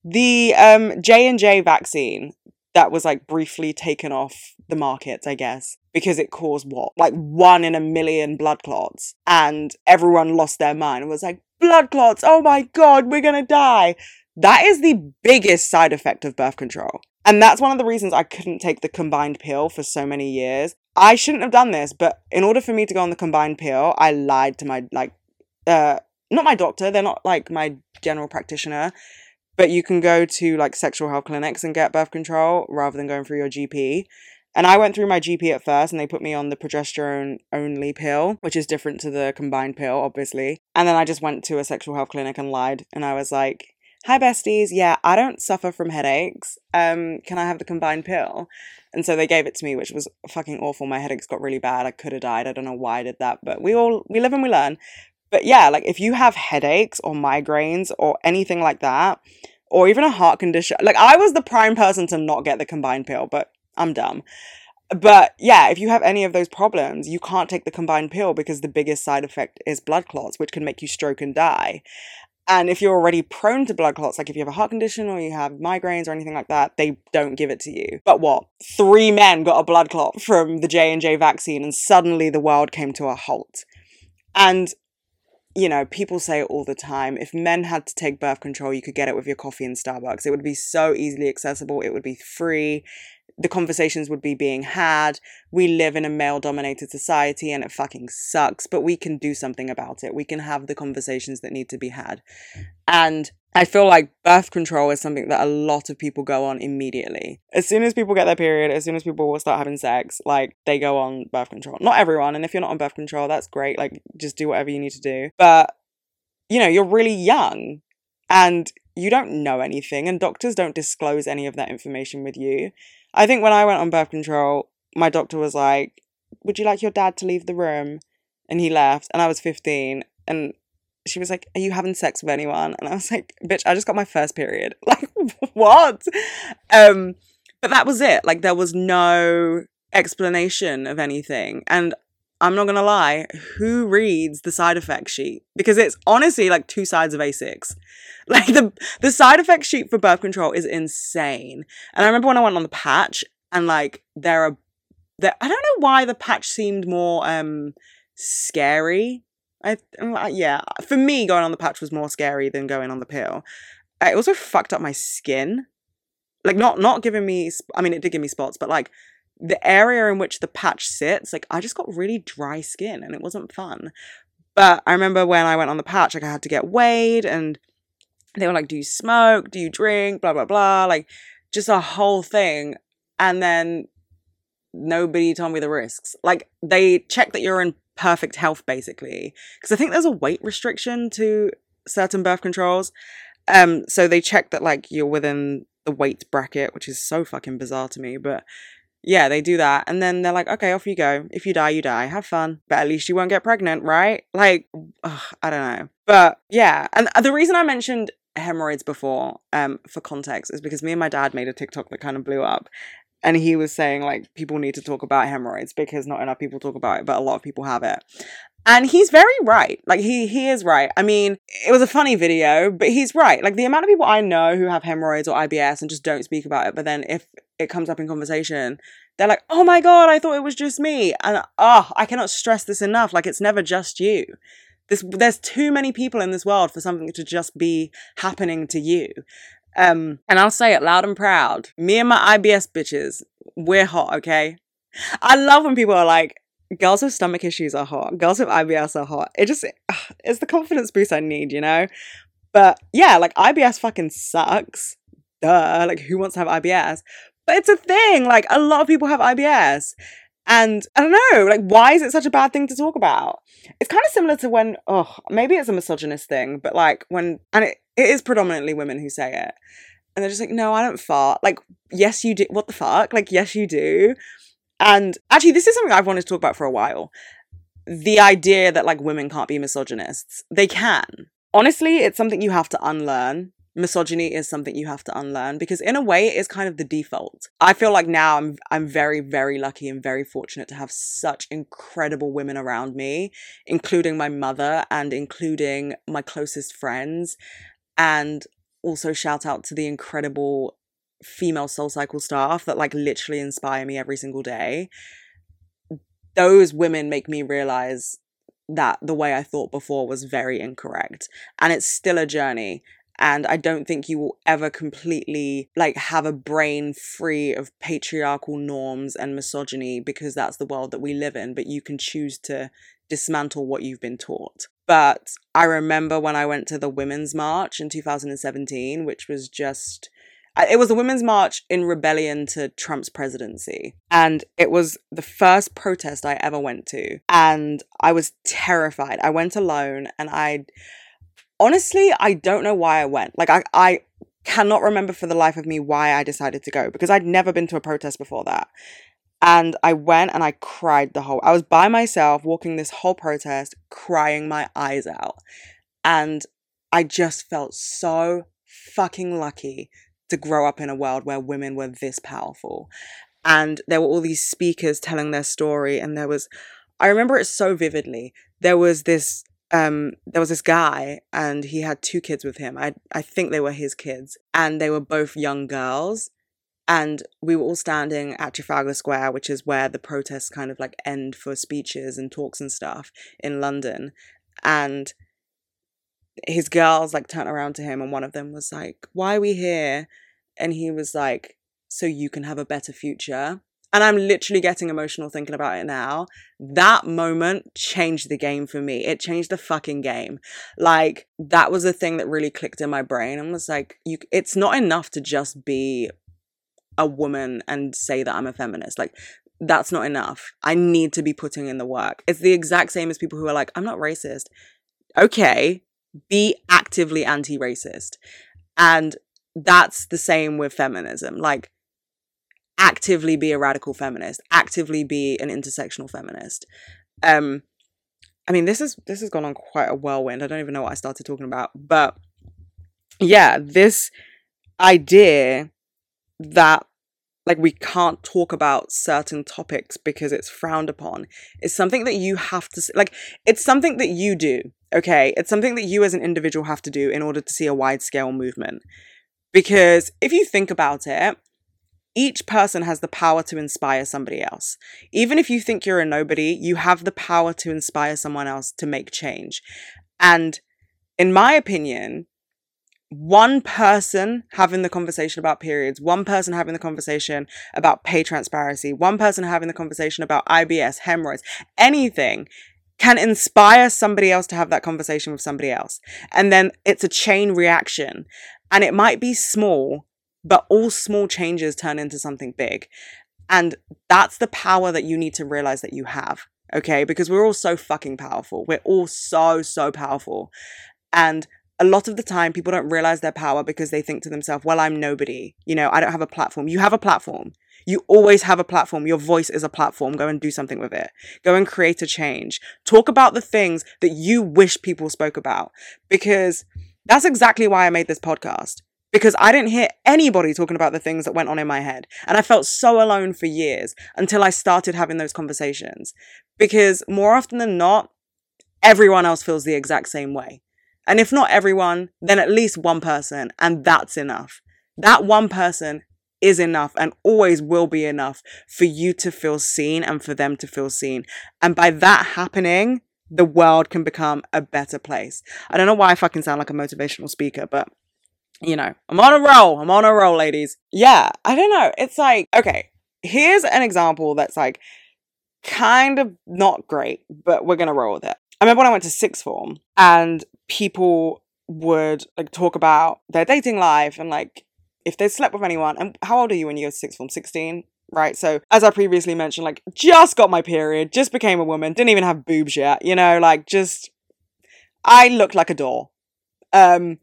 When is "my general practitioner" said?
27.52-28.94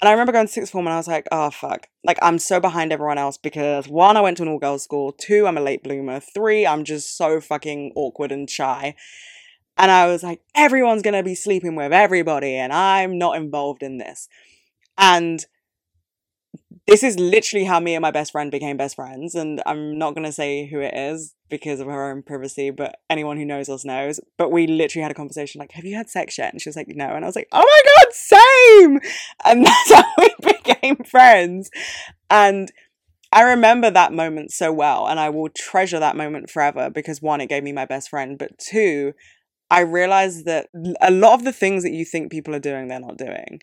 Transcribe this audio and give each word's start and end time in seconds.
and 0.00 0.08
I 0.08 0.10
remember 0.10 0.32
going 0.32 0.46
to 0.46 0.52
sixth 0.52 0.72
form 0.72 0.86
and 0.86 0.94
I 0.94 0.96
was 0.96 1.08
like, 1.08 1.26
oh, 1.32 1.50
fuck. 1.50 1.88
Like, 2.04 2.18
I'm 2.20 2.38
so 2.38 2.60
behind 2.60 2.92
everyone 2.92 3.18
else 3.18 3.38
because 3.38 3.88
one, 3.88 4.16
I 4.16 4.20
went 4.20 4.36
to 4.38 4.42
an 4.42 4.48
all 4.48 4.58
girls 4.58 4.82
school. 4.84 5.12
Two, 5.12 5.46
I'm 5.46 5.56
a 5.56 5.62
late 5.62 5.82
bloomer. 5.82 6.20
Three, 6.20 6.66
I'm 6.66 6.84
just 6.84 7.16
so 7.16 7.40
fucking 7.40 7.92
awkward 7.94 8.32
and 8.32 8.50
shy. 8.50 8.96
And 9.76 9.90
I 9.90 10.06
was 10.06 10.22
like, 10.22 10.40
everyone's 10.54 11.02
going 11.02 11.14
to 11.14 11.22
be 11.22 11.34
sleeping 11.34 11.74
with 11.74 11.92
everybody 11.92 12.54
and 12.54 12.72
I'm 12.72 13.18
not 13.18 13.36
involved 13.36 13.82
in 13.82 13.98
this. 13.98 14.28
And 14.96 15.44
this 16.86 17.02
is 17.02 17.18
literally 17.18 17.64
how 17.64 17.80
me 17.80 17.94
and 17.94 18.02
my 18.02 18.10
best 18.10 18.32
friend 18.32 18.50
became 18.50 18.76
best 18.76 18.96
friends. 18.96 19.34
And 19.34 19.62
I'm 19.64 19.98
not 19.98 20.14
going 20.14 20.26
to 20.26 20.32
say 20.32 20.66
who 20.66 20.80
it 20.80 20.94
is 20.94 21.34
because 21.48 21.80
of 21.80 21.86
her 21.86 22.10
own 22.10 22.22
privacy, 22.22 22.70
but 22.70 22.96
anyone 23.08 23.38
who 23.38 23.44
knows 23.44 23.68
us 23.68 23.84
knows. 23.84 24.20
But 24.36 24.52
we 24.52 24.66
literally 24.66 25.02
had 25.02 25.10
a 25.10 25.14
conversation 25.14 25.58
like, 25.58 25.72
Have 25.72 25.84
you 25.84 25.96
had 25.96 26.10
sex 26.10 26.36
yet? 26.36 26.52
And 26.52 26.60
she 26.60 26.68
was 26.68 26.76
like, 26.76 26.88
No. 26.88 27.06
And 27.06 27.24
I 27.24 27.28
was 27.28 27.36
like, 27.36 27.48
Oh 27.52 27.64
my 27.64 27.82
God, 27.96 28.12
same. 28.12 29.12
And 29.44 29.66
that's 29.66 29.92
how 29.92 30.04
we 30.18 30.34
became 30.42 30.96
friends. 30.96 31.70
And 32.28 32.70
I 33.32 33.42
remember 33.42 33.90
that 33.90 34.12
moment 34.12 34.52
so 34.52 34.72
well. 34.72 35.08
And 35.08 35.18
I 35.18 35.30
will 35.30 35.48
treasure 35.48 35.98
that 35.98 36.16
moment 36.16 36.50
forever 36.50 36.90
because 36.90 37.22
one, 37.22 37.40
it 37.40 37.48
gave 37.48 37.62
me 37.62 37.72
my 37.72 37.86
best 37.86 38.10
friend. 38.10 38.38
But 38.38 38.58
two, 38.58 39.14
I 39.70 39.80
realized 39.80 40.44
that 40.44 40.68
a 41.00 41.10
lot 41.10 41.34
of 41.34 41.44
the 41.44 41.52
things 41.52 41.82
that 41.82 41.92
you 41.92 42.04
think 42.04 42.30
people 42.30 42.54
are 42.54 42.60
doing, 42.60 42.88
they're 42.88 43.00
not 43.00 43.16
doing. 43.16 43.60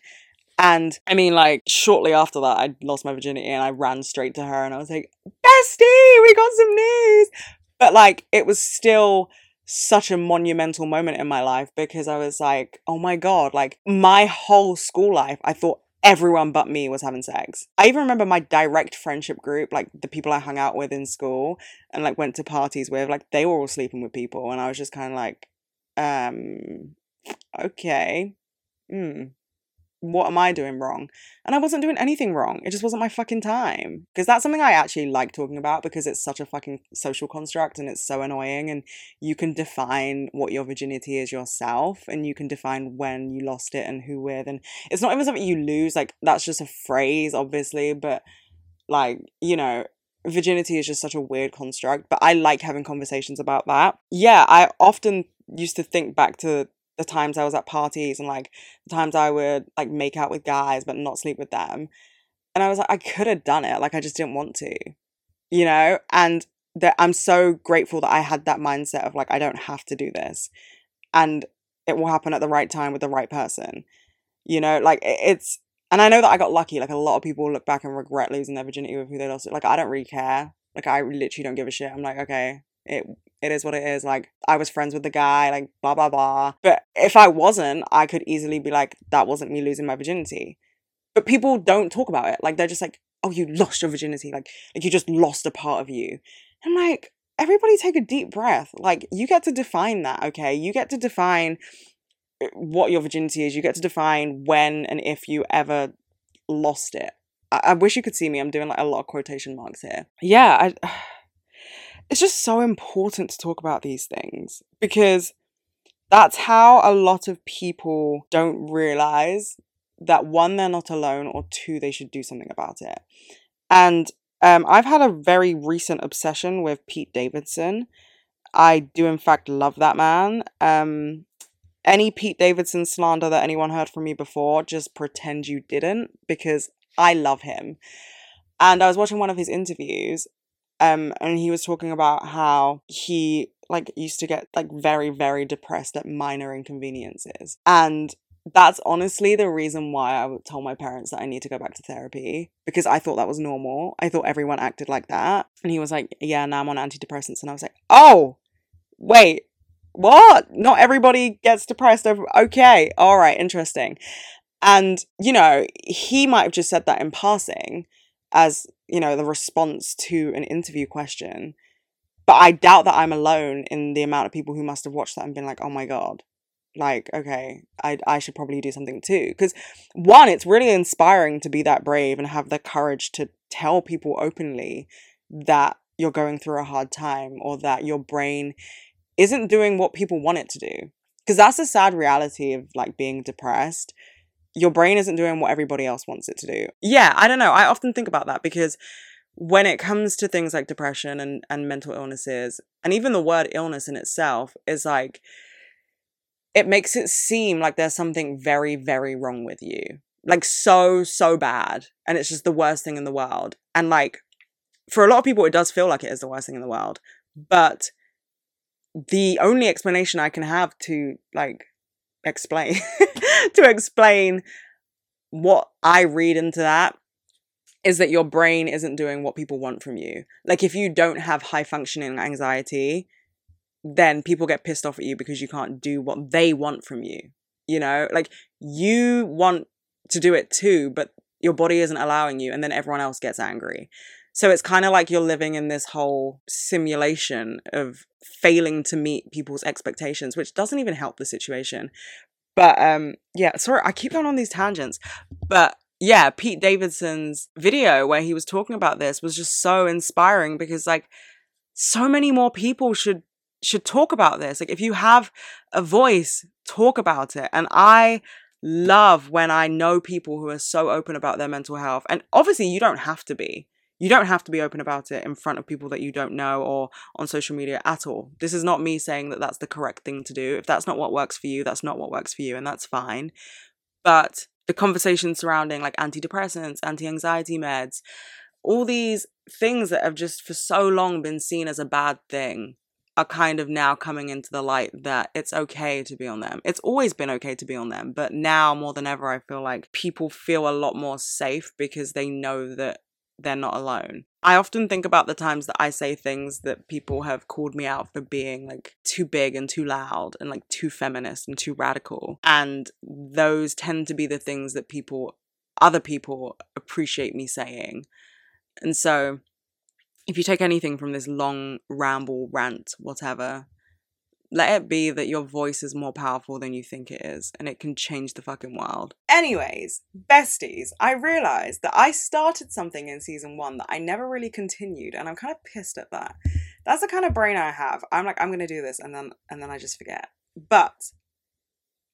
And 0.58 0.98
I 1.06 1.14
mean, 1.14 1.34
like, 1.34 1.62
shortly 1.66 2.12
after 2.12 2.40
that, 2.40 2.58
I 2.58 2.74
lost 2.82 3.04
my 3.04 3.12
virginity 3.12 3.46
and 3.46 3.62
I 3.62 3.70
ran 3.70 4.02
straight 4.02 4.34
to 4.34 4.44
her 4.44 4.64
and 4.64 4.74
I 4.74 4.78
was 4.78 4.90
like, 4.90 5.10
Bestie, 5.26 6.22
we 6.22 6.34
got 6.34 6.52
some 6.52 6.74
news. 6.74 7.30
But 7.78 7.94
like, 7.94 8.26
it 8.30 8.46
was 8.46 8.60
still 8.60 9.30
such 9.64 10.10
a 10.10 10.16
monumental 10.16 10.86
moment 10.86 11.18
in 11.18 11.26
my 11.26 11.42
life 11.42 11.70
because 11.76 12.06
I 12.06 12.18
was 12.18 12.38
like, 12.40 12.80
oh 12.86 12.98
my 12.98 13.16
God, 13.16 13.54
like, 13.54 13.78
my 13.86 14.26
whole 14.26 14.76
school 14.76 15.14
life, 15.14 15.38
I 15.42 15.52
thought 15.52 15.80
everyone 16.02 16.52
but 16.52 16.68
me 16.68 16.88
was 16.88 17.02
having 17.02 17.22
sex. 17.22 17.66
I 17.78 17.86
even 17.86 18.02
remember 18.02 18.26
my 18.26 18.40
direct 18.40 18.94
friendship 18.94 19.38
group, 19.38 19.72
like 19.72 19.88
the 19.98 20.08
people 20.08 20.32
I 20.32 20.40
hung 20.40 20.58
out 20.58 20.76
with 20.76 20.92
in 20.92 21.06
school 21.06 21.58
and 21.90 22.02
like 22.04 22.18
went 22.18 22.34
to 22.36 22.44
parties 22.44 22.90
with, 22.90 23.08
like, 23.08 23.30
they 23.30 23.46
were 23.46 23.54
all 23.54 23.68
sleeping 23.68 24.02
with 24.02 24.12
people. 24.12 24.52
And 24.52 24.60
I 24.60 24.68
was 24.68 24.76
just 24.76 24.92
kind 24.92 25.12
of 25.12 25.16
like, 25.16 25.48
um, 25.96 26.94
okay. 27.58 28.34
Hmm 28.90 29.24
what 30.02 30.26
am 30.26 30.36
I 30.36 30.50
doing 30.50 30.80
wrong? 30.80 31.08
And 31.46 31.54
I 31.54 31.58
wasn't 31.58 31.82
doing 31.82 31.96
anything 31.96 32.34
wrong. 32.34 32.60
It 32.64 32.72
just 32.72 32.82
wasn't 32.82 33.00
my 33.00 33.08
fucking 33.08 33.40
time. 33.40 34.08
Because 34.12 34.26
that's 34.26 34.42
something 34.42 34.60
I 34.60 34.72
actually 34.72 35.06
like 35.06 35.30
talking 35.30 35.56
about 35.56 35.84
because 35.84 36.08
it's 36.08 36.22
such 36.22 36.40
a 36.40 36.46
fucking 36.46 36.80
social 36.92 37.28
construct 37.28 37.78
and 37.78 37.88
it's 37.88 38.04
so 38.04 38.20
annoying. 38.20 38.68
And 38.68 38.82
you 39.20 39.36
can 39.36 39.54
define 39.54 40.28
what 40.32 40.50
your 40.50 40.64
virginity 40.64 41.18
is 41.18 41.30
yourself 41.30 42.02
and 42.08 42.26
you 42.26 42.34
can 42.34 42.48
define 42.48 42.96
when 42.96 43.30
you 43.30 43.44
lost 43.44 43.76
it 43.76 43.86
and 43.86 44.02
who 44.02 44.20
with. 44.20 44.48
And 44.48 44.60
it's 44.90 45.02
not 45.02 45.12
even 45.12 45.24
something 45.24 45.42
you 45.42 45.56
lose. 45.56 45.94
Like, 45.94 46.14
that's 46.20 46.44
just 46.44 46.60
a 46.60 46.66
phrase, 46.66 47.32
obviously. 47.32 47.92
But, 47.92 48.24
like, 48.88 49.20
you 49.40 49.56
know, 49.56 49.84
virginity 50.26 50.78
is 50.78 50.86
just 50.86 51.00
such 51.00 51.14
a 51.14 51.20
weird 51.20 51.52
construct. 51.52 52.08
But 52.08 52.18
I 52.22 52.32
like 52.32 52.60
having 52.60 52.82
conversations 52.82 53.38
about 53.38 53.68
that. 53.68 53.98
Yeah, 54.10 54.46
I 54.48 54.70
often 54.80 55.26
used 55.54 55.76
to 55.76 55.82
think 55.82 56.14
back 56.14 56.36
to 56.38 56.68
the 56.98 57.04
times 57.04 57.38
I 57.38 57.44
was 57.44 57.54
at 57.54 57.66
parties 57.66 58.18
and 58.18 58.28
like 58.28 58.50
the 58.86 58.94
times 58.94 59.14
I 59.14 59.30
would 59.30 59.66
like 59.76 59.90
make 59.90 60.16
out 60.16 60.30
with 60.30 60.44
guys 60.44 60.84
but 60.84 60.96
not 60.96 61.18
sleep 61.18 61.38
with 61.38 61.50
them. 61.50 61.88
And 62.54 62.62
I 62.62 62.68
was 62.68 62.78
like, 62.78 62.90
I 62.90 62.98
could 62.98 63.26
have 63.26 63.44
done 63.44 63.64
it. 63.64 63.80
Like 63.80 63.94
I 63.94 64.00
just 64.00 64.16
didn't 64.16 64.34
want 64.34 64.54
to, 64.56 64.74
you 65.50 65.64
know? 65.64 65.98
And 66.10 66.46
that 66.74 66.94
I'm 66.98 67.12
so 67.12 67.54
grateful 67.54 68.00
that 68.02 68.12
I 68.12 68.20
had 68.20 68.44
that 68.44 68.58
mindset 68.58 69.06
of 69.06 69.14
like, 69.14 69.28
I 69.30 69.38
don't 69.38 69.60
have 69.60 69.84
to 69.86 69.96
do 69.96 70.10
this. 70.14 70.50
And 71.14 71.44
it 71.86 71.96
will 71.96 72.08
happen 72.08 72.34
at 72.34 72.40
the 72.40 72.48
right 72.48 72.70
time 72.70 72.92
with 72.92 73.00
the 73.00 73.08
right 73.08 73.30
person. 73.30 73.84
You 74.44 74.60
know, 74.60 74.78
like 74.78 74.98
it's 75.02 75.60
and 75.90 76.00
I 76.00 76.08
know 76.08 76.20
that 76.20 76.30
I 76.30 76.38
got 76.38 76.52
lucky. 76.52 76.80
Like 76.80 76.90
a 76.90 76.96
lot 76.96 77.16
of 77.16 77.22
people 77.22 77.52
look 77.52 77.66
back 77.66 77.84
and 77.84 77.96
regret 77.96 78.32
losing 78.32 78.54
their 78.54 78.64
virginity 78.64 78.96
with 78.96 79.08
who 79.08 79.18
they 79.18 79.28
lost 79.28 79.46
it. 79.46 79.52
Like 79.52 79.64
I 79.64 79.76
don't 79.76 79.90
really 79.90 80.04
care. 80.04 80.52
Like 80.74 80.86
I 80.86 81.02
literally 81.02 81.44
don't 81.44 81.54
give 81.54 81.68
a 81.68 81.70
shit. 81.70 81.92
I'm 81.92 82.02
like, 82.02 82.18
okay, 82.18 82.62
it 82.86 83.06
it 83.42 83.52
is 83.52 83.64
what 83.64 83.74
it 83.74 83.82
is. 83.82 84.04
Like, 84.04 84.30
I 84.46 84.56
was 84.56 84.70
friends 84.70 84.94
with 84.94 85.02
the 85.02 85.10
guy, 85.10 85.50
like, 85.50 85.68
blah, 85.82 85.94
blah, 85.94 86.08
blah. 86.08 86.54
But 86.62 86.84
if 86.94 87.16
I 87.16 87.28
wasn't, 87.28 87.84
I 87.90 88.06
could 88.06 88.22
easily 88.26 88.58
be 88.58 88.70
like, 88.70 88.96
that 89.10 89.26
wasn't 89.26 89.50
me 89.50 89.62
losing 89.62 89.86
my 89.86 89.96
virginity. 89.96 90.58
But 91.14 91.26
people 91.26 91.58
don't 91.58 91.90
talk 91.90 92.08
about 92.08 92.28
it. 92.28 92.38
Like, 92.42 92.56
they're 92.56 92.66
just 92.66 92.82
like, 92.82 93.00
oh, 93.22 93.30
you 93.30 93.46
lost 93.46 93.82
your 93.82 93.90
virginity. 93.90 94.30
Like, 94.32 94.48
like 94.74 94.84
you 94.84 94.90
just 94.90 95.08
lost 95.08 95.44
a 95.46 95.50
part 95.50 95.80
of 95.80 95.90
you. 95.90 96.18
I'm 96.64 96.74
like, 96.74 97.12
everybody 97.38 97.76
take 97.76 97.96
a 97.96 98.00
deep 98.00 98.30
breath. 98.30 98.70
Like, 98.78 99.06
you 99.10 99.26
get 99.26 99.42
to 99.44 99.52
define 99.52 100.02
that, 100.02 100.22
okay? 100.24 100.54
You 100.54 100.72
get 100.72 100.88
to 100.90 100.96
define 100.96 101.58
uh, 102.42 102.46
what 102.54 102.90
your 102.90 103.00
virginity 103.00 103.44
is. 103.44 103.56
You 103.56 103.62
get 103.62 103.74
to 103.74 103.80
define 103.80 104.44
when 104.44 104.86
and 104.86 105.00
if 105.04 105.28
you 105.28 105.44
ever 105.50 105.92
lost 106.48 106.94
it. 106.94 107.10
I, 107.50 107.60
I 107.64 107.74
wish 107.74 107.96
you 107.96 108.02
could 108.02 108.14
see 108.14 108.28
me. 108.28 108.38
I'm 108.38 108.50
doing 108.50 108.68
like 108.68 108.80
a 108.80 108.84
lot 108.84 109.00
of 109.00 109.06
quotation 109.06 109.56
marks 109.56 109.82
here. 109.82 110.06
Yeah, 110.20 110.72
I 110.82 110.88
it's 112.10 112.20
just 112.20 112.42
so 112.42 112.60
important 112.60 113.30
to 113.30 113.38
talk 113.38 113.60
about 113.60 113.82
these 113.82 114.06
things 114.06 114.62
because 114.80 115.32
that's 116.10 116.36
how 116.36 116.80
a 116.84 116.92
lot 116.92 117.26
of 117.28 117.44
people 117.44 118.26
don't 118.30 118.70
realize 118.70 119.56
that 119.98 120.26
one, 120.26 120.56
they're 120.56 120.68
not 120.68 120.90
alone, 120.90 121.26
or 121.26 121.46
two, 121.50 121.80
they 121.80 121.90
should 121.90 122.10
do 122.10 122.22
something 122.22 122.50
about 122.50 122.80
it. 122.80 123.00
And 123.70 124.08
um, 124.42 124.66
I've 124.68 124.84
had 124.84 125.00
a 125.00 125.12
very 125.12 125.54
recent 125.54 126.00
obsession 126.02 126.62
with 126.62 126.86
Pete 126.86 127.12
Davidson. 127.12 127.86
I 128.52 128.80
do, 128.80 129.06
in 129.06 129.18
fact, 129.18 129.48
love 129.48 129.76
that 129.76 129.96
man. 129.96 130.42
Um, 130.60 131.24
any 131.84 132.10
Pete 132.10 132.38
Davidson 132.38 132.84
slander 132.84 133.30
that 133.30 133.42
anyone 133.42 133.70
heard 133.70 133.88
from 133.88 134.04
me 134.04 134.14
before, 134.14 134.62
just 134.62 134.94
pretend 134.94 135.48
you 135.48 135.60
didn't 135.60 136.18
because 136.26 136.70
I 136.98 137.14
love 137.14 137.42
him. 137.42 137.78
And 138.60 138.82
I 138.82 138.88
was 138.88 138.96
watching 138.96 139.18
one 139.18 139.30
of 139.30 139.36
his 139.36 139.48
interviews 139.48 140.26
um, 140.82 141.12
and 141.20 141.38
he 141.38 141.50
was 141.50 141.64
talking 141.64 141.92
about 141.92 142.26
how 142.26 142.82
he 142.88 143.52
like 143.68 143.92
used 143.96 144.18
to 144.18 144.26
get 144.26 144.48
like 144.56 144.68
very, 144.72 145.10
very 145.10 145.44
depressed 145.44 145.96
at 145.96 146.06
minor 146.06 146.52
inconveniences. 146.52 147.56
And 147.64 148.12
that's 148.52 148.80
honestly 148.84 149.36
the 149.36 149.48
reason 149.48 149.92
why 149.92 150.14
I 150.14 150.36
told 150.44 150.64
my 150.64 150.74
parents 150.74 151.12
that 151.12 151.20
I 151.20 151.26
need 151.26 151.42
to 151.42 151.48
go 151.48 151.60
back 151.60 151.74
to 151.74 151.82
therapy 151.84 152.50
because 152.66 152.86
I 152.86 152.98
thought 152.98 153.14
that 153.14 153.28
was 153.28 153.38
normal. 153.38 153.94
I 154.00 154.08
thought 154.08 154.26
everyone 154.26 154.58
acted 154.58 154.88
like 154.88 155.06
that. 155.06 155.46
And 155.62 155.70
he 155.70 155.78
was 155.78 155.92
like, 155.92 156.16
Yeah, 156.20 156.44
now 156.46 156.60
I'm 156.60 156.68
on 156.68 156.76
antidepressants. 156.76 157.42
And 157.42 157.50
I 157.50 157.52
was 157.52 157.62
like, 157.62 157.76
Oh, 157.88 158.38
wait, 158.98 159.44
what? 159.92 160.48
Not 160.50 160.80
everybody 160.80 161.38
gets 161.44 161.64
depressed 161.64 162.08
over. 162.08 162.26
Okay, 162.36 162.90
all 162.98 163.18
right, 163.18 163.38
interesting. 163.38 163.98
And, 164.60 164.98
you 165.20 165.32
know, 165.32 165.64
he 165.84 166.26
might 166.26 166.42
have 166.42 166.52
just 166.52 166.70
said 166.70 166.86
that 166.86 167.00
in 167.00 167.12
passing 167.12 167.86
as 168.32 168.66
you 168.88 169.00
know, 169.00 169.16
the 169.16 169.24
response 169.24 169.94
to 169.94 170.32
an 170.34 170.44
interview 170.44 170.86
question. 170.86 171.54
But 172.26 172.34
I 172.34 172.52
doubt 172.52 172.84
that 172.84 172.96
I'm 172.96 173.12
alone 173.12 173.64
in 173.70 173.94
the 173.94 174.02
amount 174.02 174.26
of 174.26 174.32
people 174.32 174.54
who 174.54 174.62
must 174.62 174.84
have 174.84 174.92
watched 174.92 175.16
that 175.16 175.24
and 175.24 175.34
been 175.34 175.46
like, 175.46 175.60
oh 175.60 175.70
my 175.70 175.86
God, 175.86 176.22
like, 176.76 177.10
okay, 177.12 177.64
I, 177.82 177.98
I 178.06 178.18
should 178.18 178.34
probably 178.34 178.60
do 178.60 178.70
something 178.70 179.00
too. 179.00 179.28
Because 179.28 179.54
one, 179.94 180.28
it's 180.28 180.46
really 180.46 180.70
inspiring 180.70 181.40
to 181.40 181.48
be 181.48 181.62
that 181.62 181.84
brave 181.84 182.18
and 182.18 182.28
have 182.28 182.48
the 182.48 182.58
courage 182.58 183.10
to 183.12 183.28
tell 183.50 183.82
people 183.82 184.16
openly 184.18 184.88
that 185.30 185.78
you're 185.98 186.10
going 186.10 186.38
through 186.38 186.60
a 186.60 186.64
hard 186.64 186.92
time 186.92 187.38
or 187.40 187.58
that 187.58 187.84
your 187.84 187.98
brain 187.98 188.54
isn't 189.16 189.48
doing 189.48 189.78
what 189.78 189.92
people 189.92 190.22
want 190.22 190.38
it 190.38 190.48
to 190.50 190.58
do. 190.58 190.90
Because 191.20 191.36
that's 191.36 191.58
a 191.58 191.66
sad 191.66 191.94
reality 191.94 192.52
of 192.52 192.68
like 192.74 192.96
being 192.96 193.22
depressed 193.22 193.94
your 194.54 194.70
brain 194.70 194.98
isn't 194.98 195.16
doing 195.16 195.40
what 195.40 195.50
everybody 195.50 195.86
else 195.86 196.06
wants 196.06 196.28
it 196.28 196.36
to 196.38 196.46
do. 196.46 196.66
Yeah, 196.80 197.12
I 197.16 197.28
don't 197.28 197.38
know. 197.38 197.52
I 197.52 197.66
often 197.66 197.92
think 197.92 198.08
about 198.08 198.26
that 198.26 198.42
because 198.42 198.76
when 199.34 199.66
it 199.66 199.78
comes 199.78 200.16
to 200.16 200.28
things 200.28 200.52
like 200.52 200.66
depression 200.66 201.20
and, 201.20 201.42
and 201.48 201.68
mental 201.68 201.94
illnesses, 201.94 202.60
and 202.84 202.92
even 202.92 203.12
the 203.12 203.22
word 203.22 203.48
illness 203.52 203.88
in 203.88 203.96
itself 203.96 204.54
is 204.66 204.84
like, 204.84 205.20
it 206.54 206.68
makes 206.68 206.94
it 206.96 207.08
seem 207.08 207.60
like 207.60 207.76
there's 207.76 207.94
something 207.94 208.38
very, 208.38 208.76
very 208.76 209.16
wrong 209.16 209.44
with 209.44 209.62
you. 209.62 209.82
Like, 210.24 210.44
so, 210.44 211.02
so 211.02 211.36
bad. 211.38 211.86
And 212.06 212.18
it's 212.18 212.28
just 212.28 212.44
the 212.44 212.52
worst 212.52 212.84
thing 212.84 212.98
in 212.98 213.04
the 213.04 213.12
world. 213.12 213.56
And 213.74 213.88
like, 213.88 214.18
for 214.90 215.04
a 215.04 215.08
lot 215.08 215.18
of 215.18 215.24
people, 215.24 215.46
it 215.46 215.52
does 215.52 215.70
feel 215.70 215.88
like 215.88 216.04
it 216.04 216.12
is 216.12 216.20
the 216.20 216.28
worst 216.28 216.46
thing 216.46 216.54
in 216.54 216.60
the 216.60 216.68
world. 216.68 217.00
But 217.34 217.90
the 219.08 219.38
only 219.40 219.66
explanation 219.66 220.20
I 220.20 220.28
can 220.28 220.42
have 220.42 220.76
to 220.80 221.16
like 221.34 221.64
explain 222.24 222.74
to 223.54 223.62
explain 223.68 224.42
what 225.30 225.68
I 225.82 226.02
read 226.02 226.36
into 226.36 226.60
that 226.60 226.96
is 227.84 227.98
that 227.98 228.10
your 228.10 228.24
brain 228.24 228.68
isn't 228.68 228.96
doing 228.96 229.22
what 229.22 229.34
people 229.34 229.58
want 229.58 229.82
from 229.82 229.96
you. 229.96 230.24
Like 230.46 230.62
if 230.62 230.74
you 230.74 230.88
don't 230.88 231.18
have 231.18 231.42
high 231.42 231.64
functioning 231.64 232.18
anxiety, 232.18 233.08
then 233.82 234.22
people 234.22 234.46
get 234.46 234.64
pissed 234.64 234.86
off 234.86 234.98
at 234.98 235.04
you 235.04 235.16
because 235.16 235.40
you 235.40 235.48
can't 235.48 235.80
do 235.80 236.00
what 236.00 236.30
they 236.30 236.52
want 236.52 236.84
from 236.84 237.02
you. 237.02 237.30
You 237.66 237.80
know, 237.80 238.08
like 238.12 238.30
you 238.60 239.26
want 239.26 239.66
to 240.10 240.20
do 240.20 240.34
it 240.34 240.50
too, 240.50 240.90
but 240.90 241.12
your 241.40 241.52
body 241.52 241.80
isn't 241.80 241.96
allowing 241.96 242.38
you 242.38 242.52
and 242.52 242.62
then 242.62 242.72
everyone 242.72 243.00
else 243.00 243.18
gets 243.18 243.40
angry 243.40 243.90
so 244.32 244.50
it's 244.50 244.62
kind 244.62 244.84
of 244.84 244.92
like 244.92 245.10
you're 245.10 245.20
living 245.20 245.54
in 245.54 245.68
this 245.68 245.86
whole 245.86 246.40
simulation 246.48 247.60
of 247.72 248.04
failing 248.40 248.82
to 248.82 248.96
meet 248.96 249.30
people's 249.32 249.64
expectations 249.64 250.36
which 250.36 250.54
doesn't 250.54 250.78
even 250.78 250.94
help 250.94 251.16
the 251.16 251.24
situation 251.24 251.90
but 252.54 252.78
um 252.80 253.14
yeah 253.34 253.56
sorry 253.56 253.80
i 253.84 253.92
keep 253.92 254.12
going 254.12 254.26
on 254.26 254.36
these 254.36 254.48
tangents 254.48 254.98
but 255.48 255.76
yeah 256.00 256.30
pete 256.30 256.60
davidson's 256.60 257.48
video 257.56 258.06
where 258.06 258.22
he 258.22 258.34
was 258.34 258.44
talking 258.44 258.74
about 258.74 258.98
this 258.98 259.22
was 259.22 259.36
just 259.36 259.60
so 259.60 259.86
inspiring 259.86 260.56
because 260.56 260.86
like 260.86 261.08
so 261.74 262.08
many 262.08 262.30
more 262.30 262.50
people 262.50 262.94
should 262.94 263.22
should 263.62 263.84
talk 263.84 264.12
about 264.12 264.40
this 264.40 264.60
like 264.60 264.70
if 264.70 264.80
you 264.80 264.92
have 264.92 265.30
a 265.72 265.82
voice 265.82 266.44
talk 266.66 266.98
about 266.98 267.36
it 267.36 267.48
and 267.52 267.66
i 267.70 268.20
love 268.62 269.28
when 269.28 269.50
I 269.50 269.66
know 269.66 270.00
people 270.00 270.38
who 270.38 270.48
are 270.48 270.58
so 270.58 270.90
open 270.90 271.16
about 271.16 271.38
their 271.38 271.48
mental 271.48 271.76
health. 271.76 272.06
And 272.08 272.22
obviously, 272.32 272.68
you 272.68 272.80
don't 272.80 273.00
have 273.00 273.24
to 273.24 273.34
be. 273.34 273.66
You 274.02 274.08
don't 274.08 274.26
have 274.26 274.42
to 274.44 274.50
be 274.50 274.60
open 274.60 274.80
about 274.80 275.12
it 275.12 275.24
in 275.24 275.36
front 275.36 275.60
of 275.60 275.66
people 275.68 275.88
that 275.90 276.00
you 276.00 276.10
don't 276.10 276.32
know 276.32 276.60
or 276.60 276.90
on 277.14 277.28
social 277.28 277.54
media 277.54 277.80
at 277.84 278.04
all. 278.04 278.32
This 278.40 278.52
is 278.52 278.64
not 278.64 278.80
me 278.80 278.98
saying 278.98 279.30
that 279.30 279.38
that's 279.38 279.58
the 279.58 279.66
correct 279.68 280.04
thing 280.04 280.24
to 280.24 280.34
do. 280.34 280.56
If 280.56 280.66
that's 280.66 280.88
not 280.88 280.98
what 280.98 281.12
works 281.12 281.38
for 281.38 281.46
you, 281.46 281.62
that's 281.62 281.84
not 281.84 281.98
what 282.00 282.10
works 282.10 282.34
for 282.34 282.42
you, 282.42 282.56
and 282.56 282.66
that's 282.66 282.84
fine. 282.84 283.30
But 284.02 284.48
the 284.66 284.74
conversation 284.74 285.36
surrounding 285.36 285.82
like 285.82 285.94
antidepressants, 285.98 286.80
anti 286.82 287.06
anxiety 287.06 287.58
meds, 287.58 288.02
all 288.64 288.84
these 288.84 289.24
things 289.48 289.90
that 289.90 290.02
have 290.02 290.16
just 290.16 290.42
for 290.42 290.52
so 290.52 290.88
long 290.88 291.22
been 291.22 291.38
seen 291.38 291.68
as 291.68 291.78
a 291.78 291.84
bad 291.84 292.18
thing 292.28 292.74
are 293.16 293.24
kind 293.24 293.60
of 293.60 293.68
now 293.68 293.94
coming 293.94 294.30
into 294.30 294.48
the 294.50 294.62
light 294.62 294.90
that 295.04 295.30
it's 295.32 295.52
okay 295.52 296.02
to 296.02 296.16
be 296.16 296.26
on 296.26 296.40
them. 296.40 296.60
It's 296.64 296.80
always 296.80 297.12
been 297.12 297.30
okay 297.30 297.54
to 297.54 297.64
be 297.64 297.76
on 297.76 297.90
them, 297.90 298.12
but 298.16 298.32
now 298.32 298.74
more 298.74 298.94
than 298.94 299.06
ever, 299.06 299.30
I 299.30 299.38
feel 299.38 299.62
like 299.62 299.92
people 299.92 300.28
feel 300.28 300.68
a 300.68 300.74
lot 300.74 300.96
more 300.96 301.20
safe 301.20 301.70
because 301.78 302.14
they 302.14 302.28
know 302.28 302.74
that 302.74 302.98
they're 303.38 303.56
not 303.56 303.74
alone. 303.74 304.24
I 304.42 304.56
often 304.56 304.88
think 304.88 305.04
about 305.04 305.26
the 305.26 305.34
times 305.34 305.66
that 305.66 305.76
I 305.78 305.90
say 305.90 306.14
things 306.14 306.60
that 306.60 306.88
people 306.88 307.22
have 307.22 307.48
called 307.48 307.74
me 307.74 307.86
out 307.86 308.12
for 308.12 308.20
being 308.20 308.66
like 308.66 308.96
too 309.04 309.24
big 309.24 309.54
and 309.54 309.68
too 309.68 309.84
loud 309.84 310.36
and 310.40 310.50
like 310.50 310.66
too 310.68 310.90
feminist 310.90 311.48
and 311.48 311.56
too 311.56 311.74
radical. 311.74 312.40
And 312.42 312.90
those 313.02 313.74
tend 313.74 314.06
to 314.08 314.14
be 314.14 314.26
the 314.26 314.38
things 314.38 314.74
that 314.74 314.88
people, 314.88 315.36
other 315.80 316.00
people 316.00 316.56
appreciate 316.76 317.34
me 317.34 317.46
saying. 317.46 318.06
And 318.80 318.96
so 318.96 319.40
if 320.26 320.36
you 320.36 320.44
take 320.44 320.60
anything 320.60 320.98
from 320.98 321.12
this 321.12 321.28
long 321.28 321.78
ramble, 321.88 322.48
rant, 322.52 322.94
whatever, 322.98 323.66
let 324.52 324.82
it 324.82 324.88
be 324.88 325.10
that 325.10 325.28
your 325.28 325.44
voice 325.44 325.82
is 325.82 325.94
more 325.94 326.12
powerful 326.12 326.58
than 326.58 326.74
you 326.74 326.82
think 326.82 327.10
it 327.10 327.22
is, 327.24 327.52
and 327.58 327.66
it 327.66 327.80
can 327.80 327.96
change 327.96 328.34
the 328.34 328.42
fucking 328.42 328.76
world. 328.76 329.14
Anyways, 329.28 330.02
besties, 330.30 330.90
I 331.00 331.14
realized 331.14 331.80
that 331.82 331.96
I 331.96 332.10
started 332.10 332.70
something 332.70 333.08
in 333.08 333.22
season 333.22 333.56
one 333.56 333.78
that 333.78 333.86
I 333.88 333.98
never 333.98 334.28
really 334.28 334.50
continued, 334.50 335.14
and 335.14 335.26
I'm 335.26 335.36
kind 335.36 335.54
of 335.54 335.64
pissed 335.64 335.96
at 335.96 336.10
that. 336.10 336.36
That's 336.84 337.00
the 337.00 337.08
kind 337.08 337.24
of 337.24 337.32
brain 337.32 337.56
I 337.56 337.70
have. 337.70 338.04
I'm 338.12 338.26
like, 338.26 338.38
I'm 338.40 338.50
gonna 338.50 338.66
do 338.66 338.82
this, 338.82 338.98
and 339.00 339.14
then 339.14 339.30
and 339.50 339.62
then 339.62 339.70
I 339.70 339.78
just 339.78 339.96
forget. 339.96 340.28
But 340.68 341.10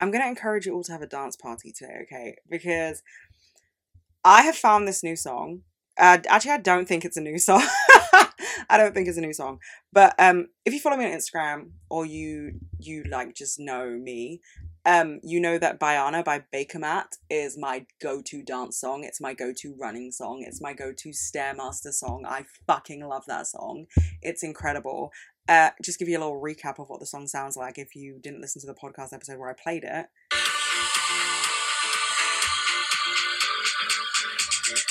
I'm 0.00 0.12
gonna 0.12 0.28
encourage 0.28 0.64
you 0.64 0.74
all 0.74 0.84
to 0.84 0.92
have 0.92 1.02
a 1.02 1.06
dance 1.06 1.34
party 1.34 1.72
today, 1.72 2.02
okay? 2.04 2.36
Because 2.48 3.02
I 4.24 4.42
have 4.42 4.56
found 4.56 4.86
this 4.86 5.02
new 5.02 5.16
song. 5.16 5.62
Uh, 5.98 6.18
actually, 6.28 6.52
I 6.52 6.58
don't 6.58 6.86
think 6.86 7.04
it's 7.04 7.16
a 7.16 7.20
new 7.20 7.38
song. 7.40 7.66
I 8.68 8.76
don't 8.76 8.94
think 8.94 9.08
it's 9.08 9.18
a 9.18 9.22
new 9.22 9.32
song. 9.32 9.58
But 9.92 10.14
um, 10.18 10.48
if 10.64 10.72
you 10.72 10.80
follow 10.80 10.96
me 10.96 11.04
on 11.04 11.12
Instagram 11.12 11.70
or 11.90 12.06
you 12.06 12.60
you 12.78 13.04
like 13.04 13.34
just 13.34 13.58
know 13.58 13.90
me, 13.90 14.40
um, 14.84 15.20
you 15.22 15.40
know 15.40 15.58
that 15.58 15.78
Baiana 15.78 16.24
by 16.24 16.44
Bakermat 16.54 17.18
is 17.28 17.58
my 17.58 17.86
go-to 18.00 18.42
dance 18.42 18.80
song. 18.80 19.04
It's 19.04 19.20
my 19.20 19.34
go-to 19.34 19.74
running 19.78 20.10
song. 20.12 20.44
It's 20.46 20.60
my 20.60 20.72
go-to 20.72 21.10
stairmaster 21.10 21.92
song. 21.92 22.24
I 22.26 22.44
fucking 22.66 23.06
love 23.06 23.24
that 23.26 23.46
song. 23.46 23.86
It's 24.22 24.42
incredible. 24.42 25.10
Uh, 25.48 25.70
just 25.82 25.98
give 25.98 26.08
you 26.08 26.18
a 26.18 26.20
little 26.20 26.40
recap 26.40 26.78
of 26.78 26.88
what 26.88 27.00
the 27.00 27.06
song 27.06 27.26
sounds 27.26 27.56
like 27.56 27.78
if 27.78 27.94
you 27.94 28.18
didn't 28.22 28.40
listen 28.40 28.60
to 28.60 28.66
the 28.66 28.74
podcast 28.74 29.12
episode 29.12 29.38
where 29.38 29.50
I 29.50 29.54
played 29.54 29.84
it. 29.84 30.06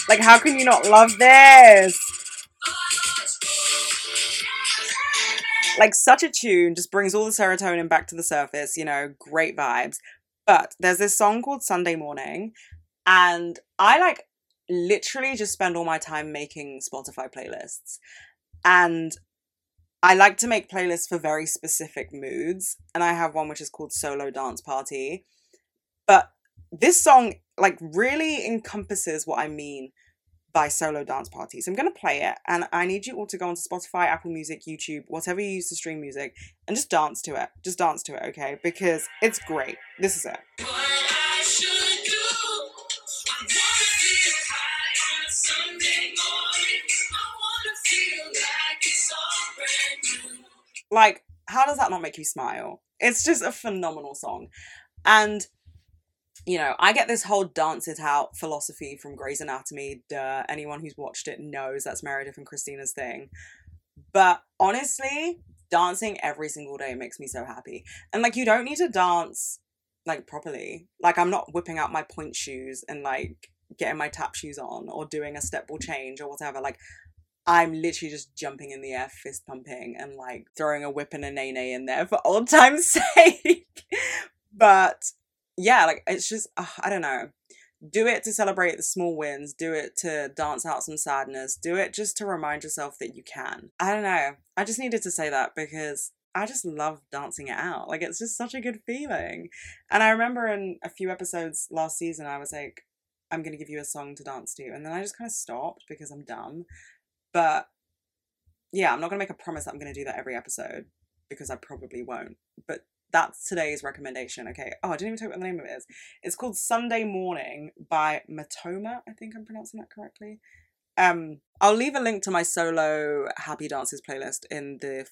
Like, 0.09 0.19
how 0.19 0.39
can 0.39 0.57
you 0.57 0.65
not 0.65 0.85
love 0.87 1.17
this? 1.17 2.06
Like 5.77 5.95
such 5.95 6.23
a 6.23 6.29
tune 6.29 6.75
just 6.75 6.91
brings 6.91 7.13
all 7.13 7.25
the 7.25 7.31
serotonin 7.31 7.89
back 7.89 8.07
to 8.07 8.15
the 8.15 8.23
surface 8.23 8.77
you 8.77 8.85
know 8.85 9.13
great 9.19 9.55
vibes. 9.55 9.97
But 10.45 10.75
there's 10.79 10.97
this 10.99 11.17
song 11.17 11.41
called 11.41 11.63
sunday 11.63 11.95
morning 11.95 12.53
and 13.05 13.59
i 13.79 13.99
like 13.99 14.23
literally 14.69 15.35
just 15.35 15.53
spend 15.53 15.77
all 15.77 15.85
my 15.85 15.97
time 15.97 16.31
making 16.31 16.81
spotify 16.81 17.31
playlists. 17.33 17.99
And 18.63 19.11
i 20.03 20.13
like 20.13 20.37
to 20.37 20.47
make 20.47 20.69
playlists 20.69 21.07
for 21.07 21.17
very 21.17 21.45
specific 21.45 22.09
moods 22.11 22.77
and 22.93 23.03
i 23.03 23.13
have 23.13 23.33
one 23.33 23.49
which 23.49 23.61
is 23.61 23.69
called 23.69 23.91
solo 23.93 24.29
dance 24.29 24.61
party. 24.61 25.25
But 26.07 26.31
this 26.71 27.01
song 27.01 27.35
like 27.57 27.77
really 27.81 28.45
encompasses 28.45 29.25
what 29.25 29.39
i 29.39 29.47
mean 29.47 29.91
by 30.57 30.67
Solo 30.69 31.03
Dance 31.03 31.29
Party. 31.29 31.61
So 31.61 31.71
I'm 31.71 31.75
going 31.75 31.87
to 31.87 31.99
play 31.99 32.23
it, 32.23 32.33
and 32.47 32.67
I 32.73 32.87
need 32.87 33.05
you 33.05 33.15
all 33.15 33.27
to 33.27 33.37
go 33.37 33.47
onto 33.47 33.61
Spotify, 33.61 34.07
Apple 34.07 34.31
Music, 34.31 34.63
YouTube, 34.67 35.03
whatever 35.07 35.39
you 35.39 35.49
use 35.49 35.69
to 35.69 35.75
stream 35.75 36.01
music, 36.01 36.35
and 36.67 36.75
just 36.75 36.89
dance 36.89 37.21
to 37.21 37.39
it. 37.39 37.49
Just 37.63 37.77
dance 37.77 38.01
to 38.03 38.15
it, 38.15 38.23
okay? 38.29 38.57
Because 38.63 39.07
it's 39.21 39.37
great. 39.37 39.77
This 39.99 40.17
is 40.17 40.25
it. 40.25 40.39
Like, 50.89 51.23
how 51.45 51.67
does 51.67 51.77
that 51.77 51.91
not 51.91 52.01
make 52.01 52.17
you 52.17 52.25
smile? 52.25 52.81
It's 52.99 53.23
just 53.23 53.43
a 53.43 53.51
phenomenal 53.51 54.15
song. 54.15 54.47
And 55.05 55.45
you 56.47 56.57
know, 56.57 56.75
I 56.79 56.93
get 56.93 57.09
this 57.09 57.23
whole 57.23 57.43
dance 57.43 57.89
it 57.89 57.99
out 57.99 58.37
philosophy 58.37 58.97
from 58.99 59.17
Grey's 59.17 59.41
Anatomy. 59.41 60.01
Duh. 60.09 60.43
Anyone 60.47 60.79
who's 60.79 60.95
watched 60.97 61.27
it 61.27 61.41
knows 61.41 61.83
that's 61.83 62.01
Meredith 62.01 62.37
and 62.37 62.45
Cristina's 62.45 62.93
thing. 62.93 63.29
But 64.13 64.41
honestly, 64.57 65.41
dancing 65.69 66.17
every 66.23 66.47
single 66.47 66.77
day 66.77 66.93
makes 66.95 67.19
me 67.19 67.27
so 67.27 67.43
happy. 67.43 67.83
And 68.13 68.23
like, 68.23 68.37
you 68.37 68.45
don't 68.45 68.63
need 68.63 68.77
to 68.77 68.87
dance 68.87 69.59
like 70.05 70.25
properly. 70.25 70.87
Like, 71.01 71.17
I'm 71.17 71.29
not 71.29 71.53
whipping 71.53 71.79
out 71.79 71.91
my 71.91 72.03
pointe 72.03 72.37
shoes 72.37 72.81
and 72.87 73.03
like 73.03 73.49
getting 73.77 73.97
my 73.97 74.07
tap 74.07 74.33
shoes 74.33 74.57
on 74.57 74.87
or 74.87 75.05
doing 75.05 75.35
a 75.35 75.41
step 75.41 75.67
ball 75.67 75.79
change 75.79 76.21
or 76.21 76.29
whatever. 76.29 76.61
Like, 76.61 76.79
I'm 77.45 77.73
literally 77.73 78.09
just 78.09 78.33
jumping 78.37 78.71
in 78.71 78.81
the 78.81 78.93
air, 78.93 79.09
fist 79.11 79.45
pumping, 79.45 79.97
and 79.99 80.15
like 80.15 80.47
throwing 80.55 80.85
a 80.85 80.91
whip 80.91 81.13
and 81.13 81.25
a 81.25 81.31
nae 81.31 81.51
nae 81.51 81.73
in 81.73 81.87
there 81.87 82.07
for 82.07 82.25
old 82.25 82.47
time's 82.47 82.89
sake. 83.15 83.83
but 84.53 85.11
yeah, 85.57 85.85
like 85.85 86.03
it's 86.07 86.29
just 86.29 86.47
uh, 86.55 86.65
I 86.81 86.89
don't 86.89 87.01
know. 87.01 87.29
Do 87.91 88.07
it 88.07 88.23
to 88.23 88.31
celebrate 88.31 88.77
the 88.77 88.83
small 88.83 89.15
wins. 89.15 89.53
Do 89.53 89.73
it 89.73 89.95
to 89.97 90.31
dance 90.35 90.65
out 90.65 90.83
some 90.83 90.97
sadness. 90.97 91.57
Do 91.61 91.75
it 91.75 91.93
just 91.93 92.17
to 92.17 92.25
remind 92.25 92.63
yourself 92.63 92.97
that 92.99 93.15
you 93.15 93.23
can. 93.23 93.69
I 93.79 93.93
don't 93.93 94.03
know. 94.03 94.31
I 94.55 94.63
just 94.63 94.79
needed 94.79 95.03
to 95.03 95.11
say 95.11 95.29
that 95.29 95.51
because 95.55 96.11
I 96.33 96.45
just 96.45 96.65
love 96.65 97.01
dancing 97.11 97.47
it 97.47 97.57
out. 97.57 97.87
Like 97.87 98.01
it's 98.01 98.19
just 98.19 98.37
such 98.37 98.53
a 98.53 98.61
good 98.61 98.79
feeling. 98.85 99.49
And 99.91 100.01
I 100.03 100.09
remember 100.09 100.47
in 100.47 100.77
a 100.83 100.89
few 100.89 101.11
episodes 101.11 101.67
last 101.71 101.97
season, 101.97 102.25
I 102.25 102.37
was 102.37 102.51
like, 102.51 102.81
I'm 103.31 103.43
gonna 103.43 103.57
give 103.57 103.69
you 103.69 103.79
a 103.79 103.85
song 103.85 104.15
to 104.15 104.23
dance 104.23 104.53
to, 104.55 104.63
and 104.63 104.85
then 104.85 104.93
I 104.93 105.01
just 105.01 105.17
kind 105.17 105.27
of 105.27 105.33
stopped 105.33 105.83
because 105.89 106.11
I'm 106.11 106.23
dumb. 106.23 106.65
But 107.33 107.67
yeah, 108.71 108.93
I'm 108.93 109.01
not 109.01 109.09
gonna 109.09 109.19
make 109.19 109.29
a 109.29 109.33
promise 109.33 109.65
that 109.65 109.73
I'm 109.73 109.79
gonna 109.79 109.93
do 109.93 110.05
that 110.05 110.17
every 110.17 110.35
episode 110.35 110.85
because 111.29 111.49
I 111.49 111.55
probably 111.55 112.03
won't. 112.03 112.37
But 112.67 112.81
that's 113.11 113.47
today's 113.47 113.83
recommendation. 113.83 114.47
Okay. 114.49 114.73
Oh, 114.83 114.89
I 114.89 114.97
didn't 114.97 115.07
even 115.07 115.17
tell 115.17 115.27
you 115.27 115.31
what 115.31 115.39
the 115.39 115.45
name 115.45 115.59
of 115.59 115.65
it 115.65 115.71
is. 115.77 115.85
It's 116.23 116.35
called 116.35 116.57
Sunday 116.57 117.03
Morning 117.03 117.71
by 117.89 118.21
Matoma. 118.29 119.01
I 119.07 119.13
think 119.17 119.33
I'm 119.35 119.45
pronouncing 119.45 119.79
that 119.79 119.89
correctly. 119.89 120.39
Um, 120.97 121.39
I'll 121.61 121.75
leave 121.75 121.95
a 121.95 121.99
link 121.99 122.23
to 122.23 122.31
my 122.31 122.43
solo 122.43 123.27
Happy 123.37 123.67
Dances 123.67 124.01
playlist 124.01 124.45
in 124.49 124.79
the. 124.81 125.05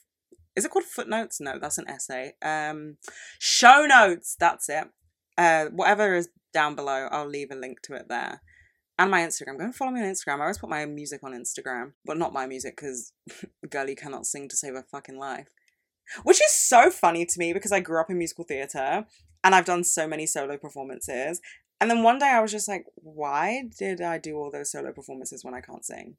Is 0.55 0.65
it 0.65 0.71
called 0.71 0.85
footnotes? 0.85 1.39
No, 1.39 1.59
that's 1.59 1.77
an 1.77 1.89
essay. 1.89 2.33
Um, 2.41 2.97
show 3.39 3.85
notes. 3.85 4.35
That's 4.39 4.69
it. 4.69 4.85
Uh, 5.37 5.65
whatever 5.65 6.15
is 6.15 6.29
down 6.53 6.75
below, 6.75 7.07
I'll 7.11 7.27
leave 7.27 7.51
a 7.51 7.55
link 7.55 7.81
to 7.83 7.95
it 7.95 8.07
there. 8.07 8.41
And 8.97 9.11
my 9.11 9.21
Instagram. 9.21 9.57
Go 9.57 9.65
and 9.65 9.75
follow 9.75 9.91
me 9.91 10.01
on 10.01 10.07
Instagram. 10.07 10.37
I 10.37 10.41
always 10.41 10.57
put 10.57 10.69
my 10.69 10.85
music 10.85 11.21
on 11.23 11.33
Instagram. 11.33 11.93
But 12.05 12.17
not 12.17 12.33
my 12.33 12.47
music 12.47 12.77
because 12.77 13.11
girlie 13.69 13.95
cannot 13.95 14.25
sing 14.25 14.47
to 14.49 14.55
save 14.55 14.73
her 14.73 14.85
fucking 14.89 15.17
life. 15.17 15.49
Which 16.23 16.41
is 16.41 16.51
so 16.51 16.89
funny 16.89 17.25
to 17.25 17.39
me 17.39 17.53
because 17.53 17.71
I 17.71 17.79
grew 17.79 17.99
up 17.99 18.09
in 18.09 18.17
musical 18.17 18.43
theatre 18.43 19.05
and 19.43 19.55
I've 19.55 19.65
done 19.65 19.83
so 19.83 20.07
many 20.07 20.25
solo 20.25 20.57
performances. 20.57 21.41
And 21.79 21.89
then 21.89 22.03
one 22.03 22.19
day 22.19 22.27
I 22.27 22.41
was 22.41 22.51
just 22.51 22.67
like, 22.67 22.85
why 22.95 23.63
did 23.77 24.01
I 24.01 24.17
do 24.17 24.37
all 24.37 24.51
those 24.51 24.71
solo 24.71 24.91
performances 24.91 25.43
when 25.43 25.53
I 25.53 25.61
can't 25.61 25.85
sing? 25.85 26.15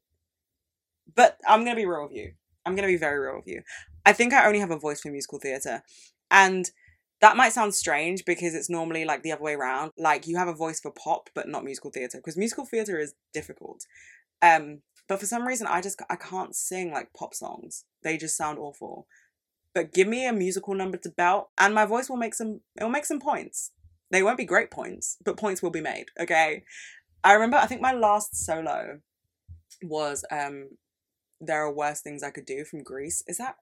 But 1.15 1.39
I'm 1.47 1.63
going 1.63 1.75
to 1.75 1.81
be 1.81 1.85
real 1.85 2.03
with 2.03 2.13
you. 2.13 2.33
I'm 2.65 2.75
going 2.75 2.87
to 2.87 2.93
be 2.93 2.97
very 2.97 3.19
real 3.19 3.37
with 3.37 3.47
you. 3.47 3.63
I 4.05 4.13
think 4.13 4.33
I 4.33 4.45
only 4.45 4.59
have 4.59 4.71
a 4.71 4.77
voice 4.77 5.01
for 5.01 5.09
musical 5.09 5.39
theatre. 5.39 5.83
And 6.29 6.69
that 7.21 7.37
might 7.37 7.53
sound 7.53 7.73
strange 7.73 8.25
because 8.25 8.53
it's 8.53 8.69
normally 8.69 9.05
like 9.05 9.23
the 9.23 9.31
other 9.31 9.41
way 9.41 9.53
around. 9.53 9.91
Like 9.97 10.27
you 10.27 10.37
have 10.37 10.47
a 10.47 10.53
voice 10.53 10.79
for 10.79 10.91
pop, 10.91 11.29
but 11.33 11.47
not 11.47 11.63
musical 11.63 11.91
theatre 11.91 12.19
because 12.19 12.37
musical 12.37 12.65
theatre 12.65 12.99
is 12.99 13.13
difficult. 13.33 13.85
Um, 14.41 14.81
but 15.07 15.19
for 15.19 15.25
some 15.25 15.47
reason, 15.47 15.67
I 15.67 15.81
just 15.81 16.01
I 16.09 16.15
can't 16.15 16.55
sing 16.55 16.91
like 16.91 17.13
pop 17.17 17.33
songs. 17.33 17.85
They 18.03 18.17
just 18.17 18.37
sound 18.37 18.59
awful. 18.59 19.07
But 19.73 19.93
give 19.93 20.07
me 20.07 20.27
a 20.27 20.33
musical 20.33 20.73
number 20.73 20.97
to 20.97 21.09
belt, 21.09 21.49
and 21.57 21.73
my 21.73 21.85
voice 21.85 22.09
will 22.09 22.17
make 22.17 22.33
some. 22.33 22.61
It'll 22.77 22.89
make 22.89 23.05
some 23.05 23.19
points. 23.19 23.71
They 24.09 24.23
won't 24.23 24.37
be 24.37 24.45
great 24.45 24.71
points, 24.71 25.17
but 25.23 25.37
points 25.37 25.61
will 25.61 25.69
be 25.69 25.81
made. 25.81 26.05
Okay. 26.19 26.63
I 27.23 27.33
remember. 27.33 27.57
I 27.57 27.67
think 27.67 27.81
my 27.81 27.93
last 27.93 28.35
solo 28.35 28.99
was 29.83 30.25
um, 30.31 30.69
"There 31.39 31.63
Are 31.63 31.73
Worse 31.73 32.01
Things 32.01 32.23
I 32.23 32.31
Could 32.31 32.45
Do" 32.45 32.63
from 32.65 32.83
Grease 32.83 33.23
Is 33.27 33.37
that 33.37 33.55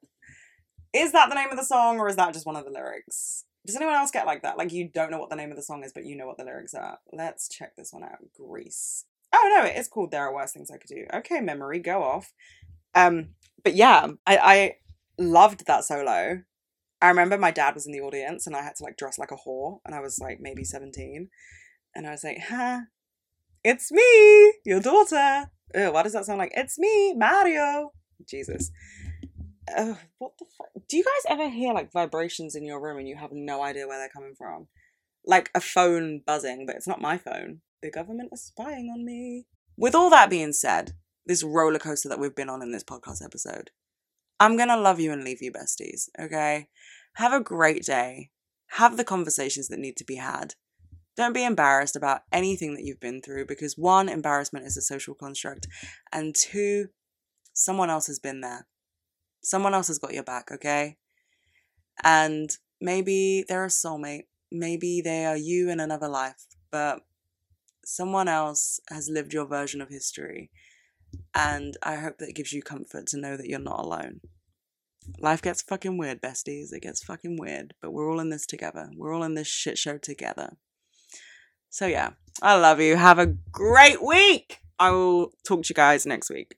is 0.93 1.11
that 1.11 1.29
the 1.29 1.35
name 1.35 1.49
of 1.49 1.57
the 1.57 1.65
song, 1.65 1.99
or 1.99 2.07
is 2.07 2.15
that 2.15 2.33
just 2.33 2.45
one 2.45 2.55
of 2.55 2.63
the 2.63 2.71
lyrics? 2.71 3.43
Does 3.65 3.75
anyone 3.75 3.95
else 3.95 4.11
get 4.11 4.27
like 4.27 4.43
that? 4.43 4.57
Like 4.57 4.71
you 4.71 4.89
don't 4.93 5.11
know 5.11 5.19
what 5.19 5.29
the 5.29 5.35
name 5.35 5.49
of 5.49 5.57
the 5.57 5.63
song 5.63 5.83
is, 5.83 5.91
but 5.91 6.05
you 6.05 6.15
know 6.15 6.27
what 6.27 6.37
the 6.37 6.45
lyrics 6.45 6.73
are. 6.73 6.99
Let's 7.11 7.49
check 7.49 7.75
this 7.75 7.91
one 7.91 8.03
out. 8.03 8.19
Grease 8.37 9.05
Oh 9.33 9.55
no, 9.57 9.65
it 9.65 9.77
is 9.77 9.87
called 9.87 10.11
There 10.11 10.21
Are 10.21 10.33
Worse 10.33 10.53
Things 10.53 10.71
I 10.71 10.77
Could 10.77 10.89
Do. 10.89 11.05
Okay, 11.13 11.41
memory, 11.41 11.79
go 11.79 12.03
off. 12.03 12.33
Um, 12.93 13.29
but 13.63 13.75
yeah, 13.75 14.07
I, 14.25 14.37
I 14.37 14.75
loved 15.17 15.65
that 15.67 15.85
solo. 15.85 16.43
I 17.01 17.07
remember 17.07 17.37
my 17.37 17.51
dad 17.51 17.75
was 17.75 17.85
in 17.85 17.91
the 17.91 18.01
audience 18.01 18.47
and 18.47 18.55
I 18.55 18.63
had 18.63 18.75
to 18.77 18.83
like 18.83 18.97
dress 18.97 19.19
like 19.19 19.31
a 19.31 19.37
whore 19.37 19.79
and 19.85 19.93
I 19.93 19.99
was 19.99 20.19
like 20.19 20.39
maybe 20.39 20.63
17. 20.63 21.29
And 21.93 22.07
I 22.07 22.11
was 22.11 22.23
like, 22.23 22.39
huh, 22.47 22.81
it's 23.63 23.91
me, 23.91 24.53
your 24.65 24.79
daughter. 24.79 25.51
Ew, 25.73 25.91
why 25.91 26.03
does 26.03 26.13
that 26.13 26.25
sound 26.25 26.39
like 26.39 26.51
it's 26.55 26.79
me, 26.79 27.13
Mario? 27.15 27.91
Jesus 28.27 28.71
uh, 29.73 29.95
what 30.17 30.33
the 30.37 30.45
fuck? 30.57 30.67
Do 30.87 30.97
you 30.97 31.03
guys 31.03 31.31
ever 31.33 31.49
hear 31.49 31.73
like 31.73 31.91
vibrations 31.91 32.55
in 32.55 32.65
your 32.65 32.81
room 32.81 32.97
and 32.97 33.07
you 33.07 33.15
have 33.15 33.31
no 33.31 33.63
idea 33.63 33.87
where 33.87 33.97
they're 33.97 34.09
coming 34.09 34.35
from? 34.37 34.67
Like 35.25 35.49
a 35.55 35.61
phone 35.61 36.21
buzzing, 36.25 36.65
but 36.65 36.75
it's 36.75 36.87
not 36.87 37.01
my 37.01 37.17
phone. 37.17 37.61
The 37.81 37.91
government 37.91 38.29
is 38.31 38.43
spying 38.43 38.91
on 38.93 39.05
me. 39.05 39.45
With 39.77 39.95
all 39.95 40.09
that 40.11 40.29
being 40.29 40.53
said, 40.53 40.93
this 41.25 41.43
roller 41.43 41.79
coaster 41.79 42.09
that 42.09 42.19
we've 42.19 42.35
been 42.35 42.49
on 42.49 42.61
in 42.61 42.71
this 42.71 42.83
podcast 42.83 43.23
episode, 43.23 43.71
I'm 44.39 44.57
gonna 44.57 44.77
love 44.77 44.99
you 44.99 45.11
and 45.11 45.23
leave 45.23 45.41
you, 45.41 45.51
besties, 45.51 46.09
okay? 46.19 46.67
Have 47.13 47.33
a 47.33 47.39
great 47.39 47.83
day. 47.83 48.31
Have 48.71 48.97
the 48.97 49.03
conversations 49.03 49.69
that 49.69 49.79
need 49.79 49.95
to 49.97 50.03
be 50.03 50.15
had. 50.15 50.55
Don't 51.15 51.33
be 51.33 51.45
embarrassed 51.45 51.95
about 51.95 52.21
anything 52.31 52.75
that 52.75 52.83
you've 52.83 52.99
been 52.99 53.21
through 53.21 53.45
because 53.45 53.77
one, 53.77 54.09
embarrassment 54.09 54.65
is 54.65 54.75
a 54.75 54.81
social 54.81 55.15
construct, 55.15 55.67
and 56.11 56.35
two, 56.35 56.87
someone 57.53 57.89
else 57.89 58.07
has 58.07 58.19
been 58.19 58.41
there. 58.41 58.67
Someone 59.41 59.73
else 59.73 59.87
has 59.87 59.99
got 59.99 60.13
your 60.13 60.23
back, 60.23 60.51
okay? 60.51 60.97
And 62.03 62.49
maybe 62.81 63.45
they're 63.47 63.65
a 63.65 63.69
soulmate. 63.69 64.25
Maybe 64.51 65.01
they 65.01 65.25
are 65.25 65.37
you 65.37 65.69
in 65.69 65.79
another 65.79 66.09
life, 66.09 66.45
but 66.71 67.01
someone 67.85 68.27
else 68.27 68.79
has 68.89 69.09
lived 69.09 69.33
your 69.33 69.45
version 69.45 69.81
of 69.81 69.89
history. 69.89 70.49
And 71.33 71.77
I 71.83 71.95
hope 71.95 72.17
that 72.19 72.29
it 72.29 72.35
gives 72.35 72.53
you 72.53 72.61
comfort 72.61 73.07
to 73.07 73.17
know 73.17 73.37
that 73.37 73.47
you're 73.47 73.59
not 73.59 73.79
alone. 73.79 74.21
Life 75.19 75.41
gets 75.41 75.61
fucking 75.61 75.97
weird, 75.97 76.21
besties. 76.21 76.73
It 76.73 76.81
gets 76.81 77.03
fucking 77.03 77.37
weird, 77.37 77.73
but 77.81 77.91
we're 77.91 78.09
all 78.11 78.19
in 78.19 78.29
this 78.29 78.45
together. 78.45 78.89
We're 78.95 79.13
all 79.13 79.23
in 79.23 79.35
this 79.35 79.47
shit 79.47 79.77
show 79.77 79.97
together. 79.97 80.57
So, 81.69 81.85
yeah, 81.85 82.11
I 82.41 82.57
love 82.57 82.79
you. 82.79 82.95
Have 82.95 83.19
a 83.19 83.35
great 83.51 84.01
week. 84.01 84.59
I 84.79 84.91
will 84.91 85.33
talk 85.45 85.63
to 85.63 85.69
you 85.69 85.75
guys 85.75 86.05
next 86.05 86.29
week. 86.29 86.55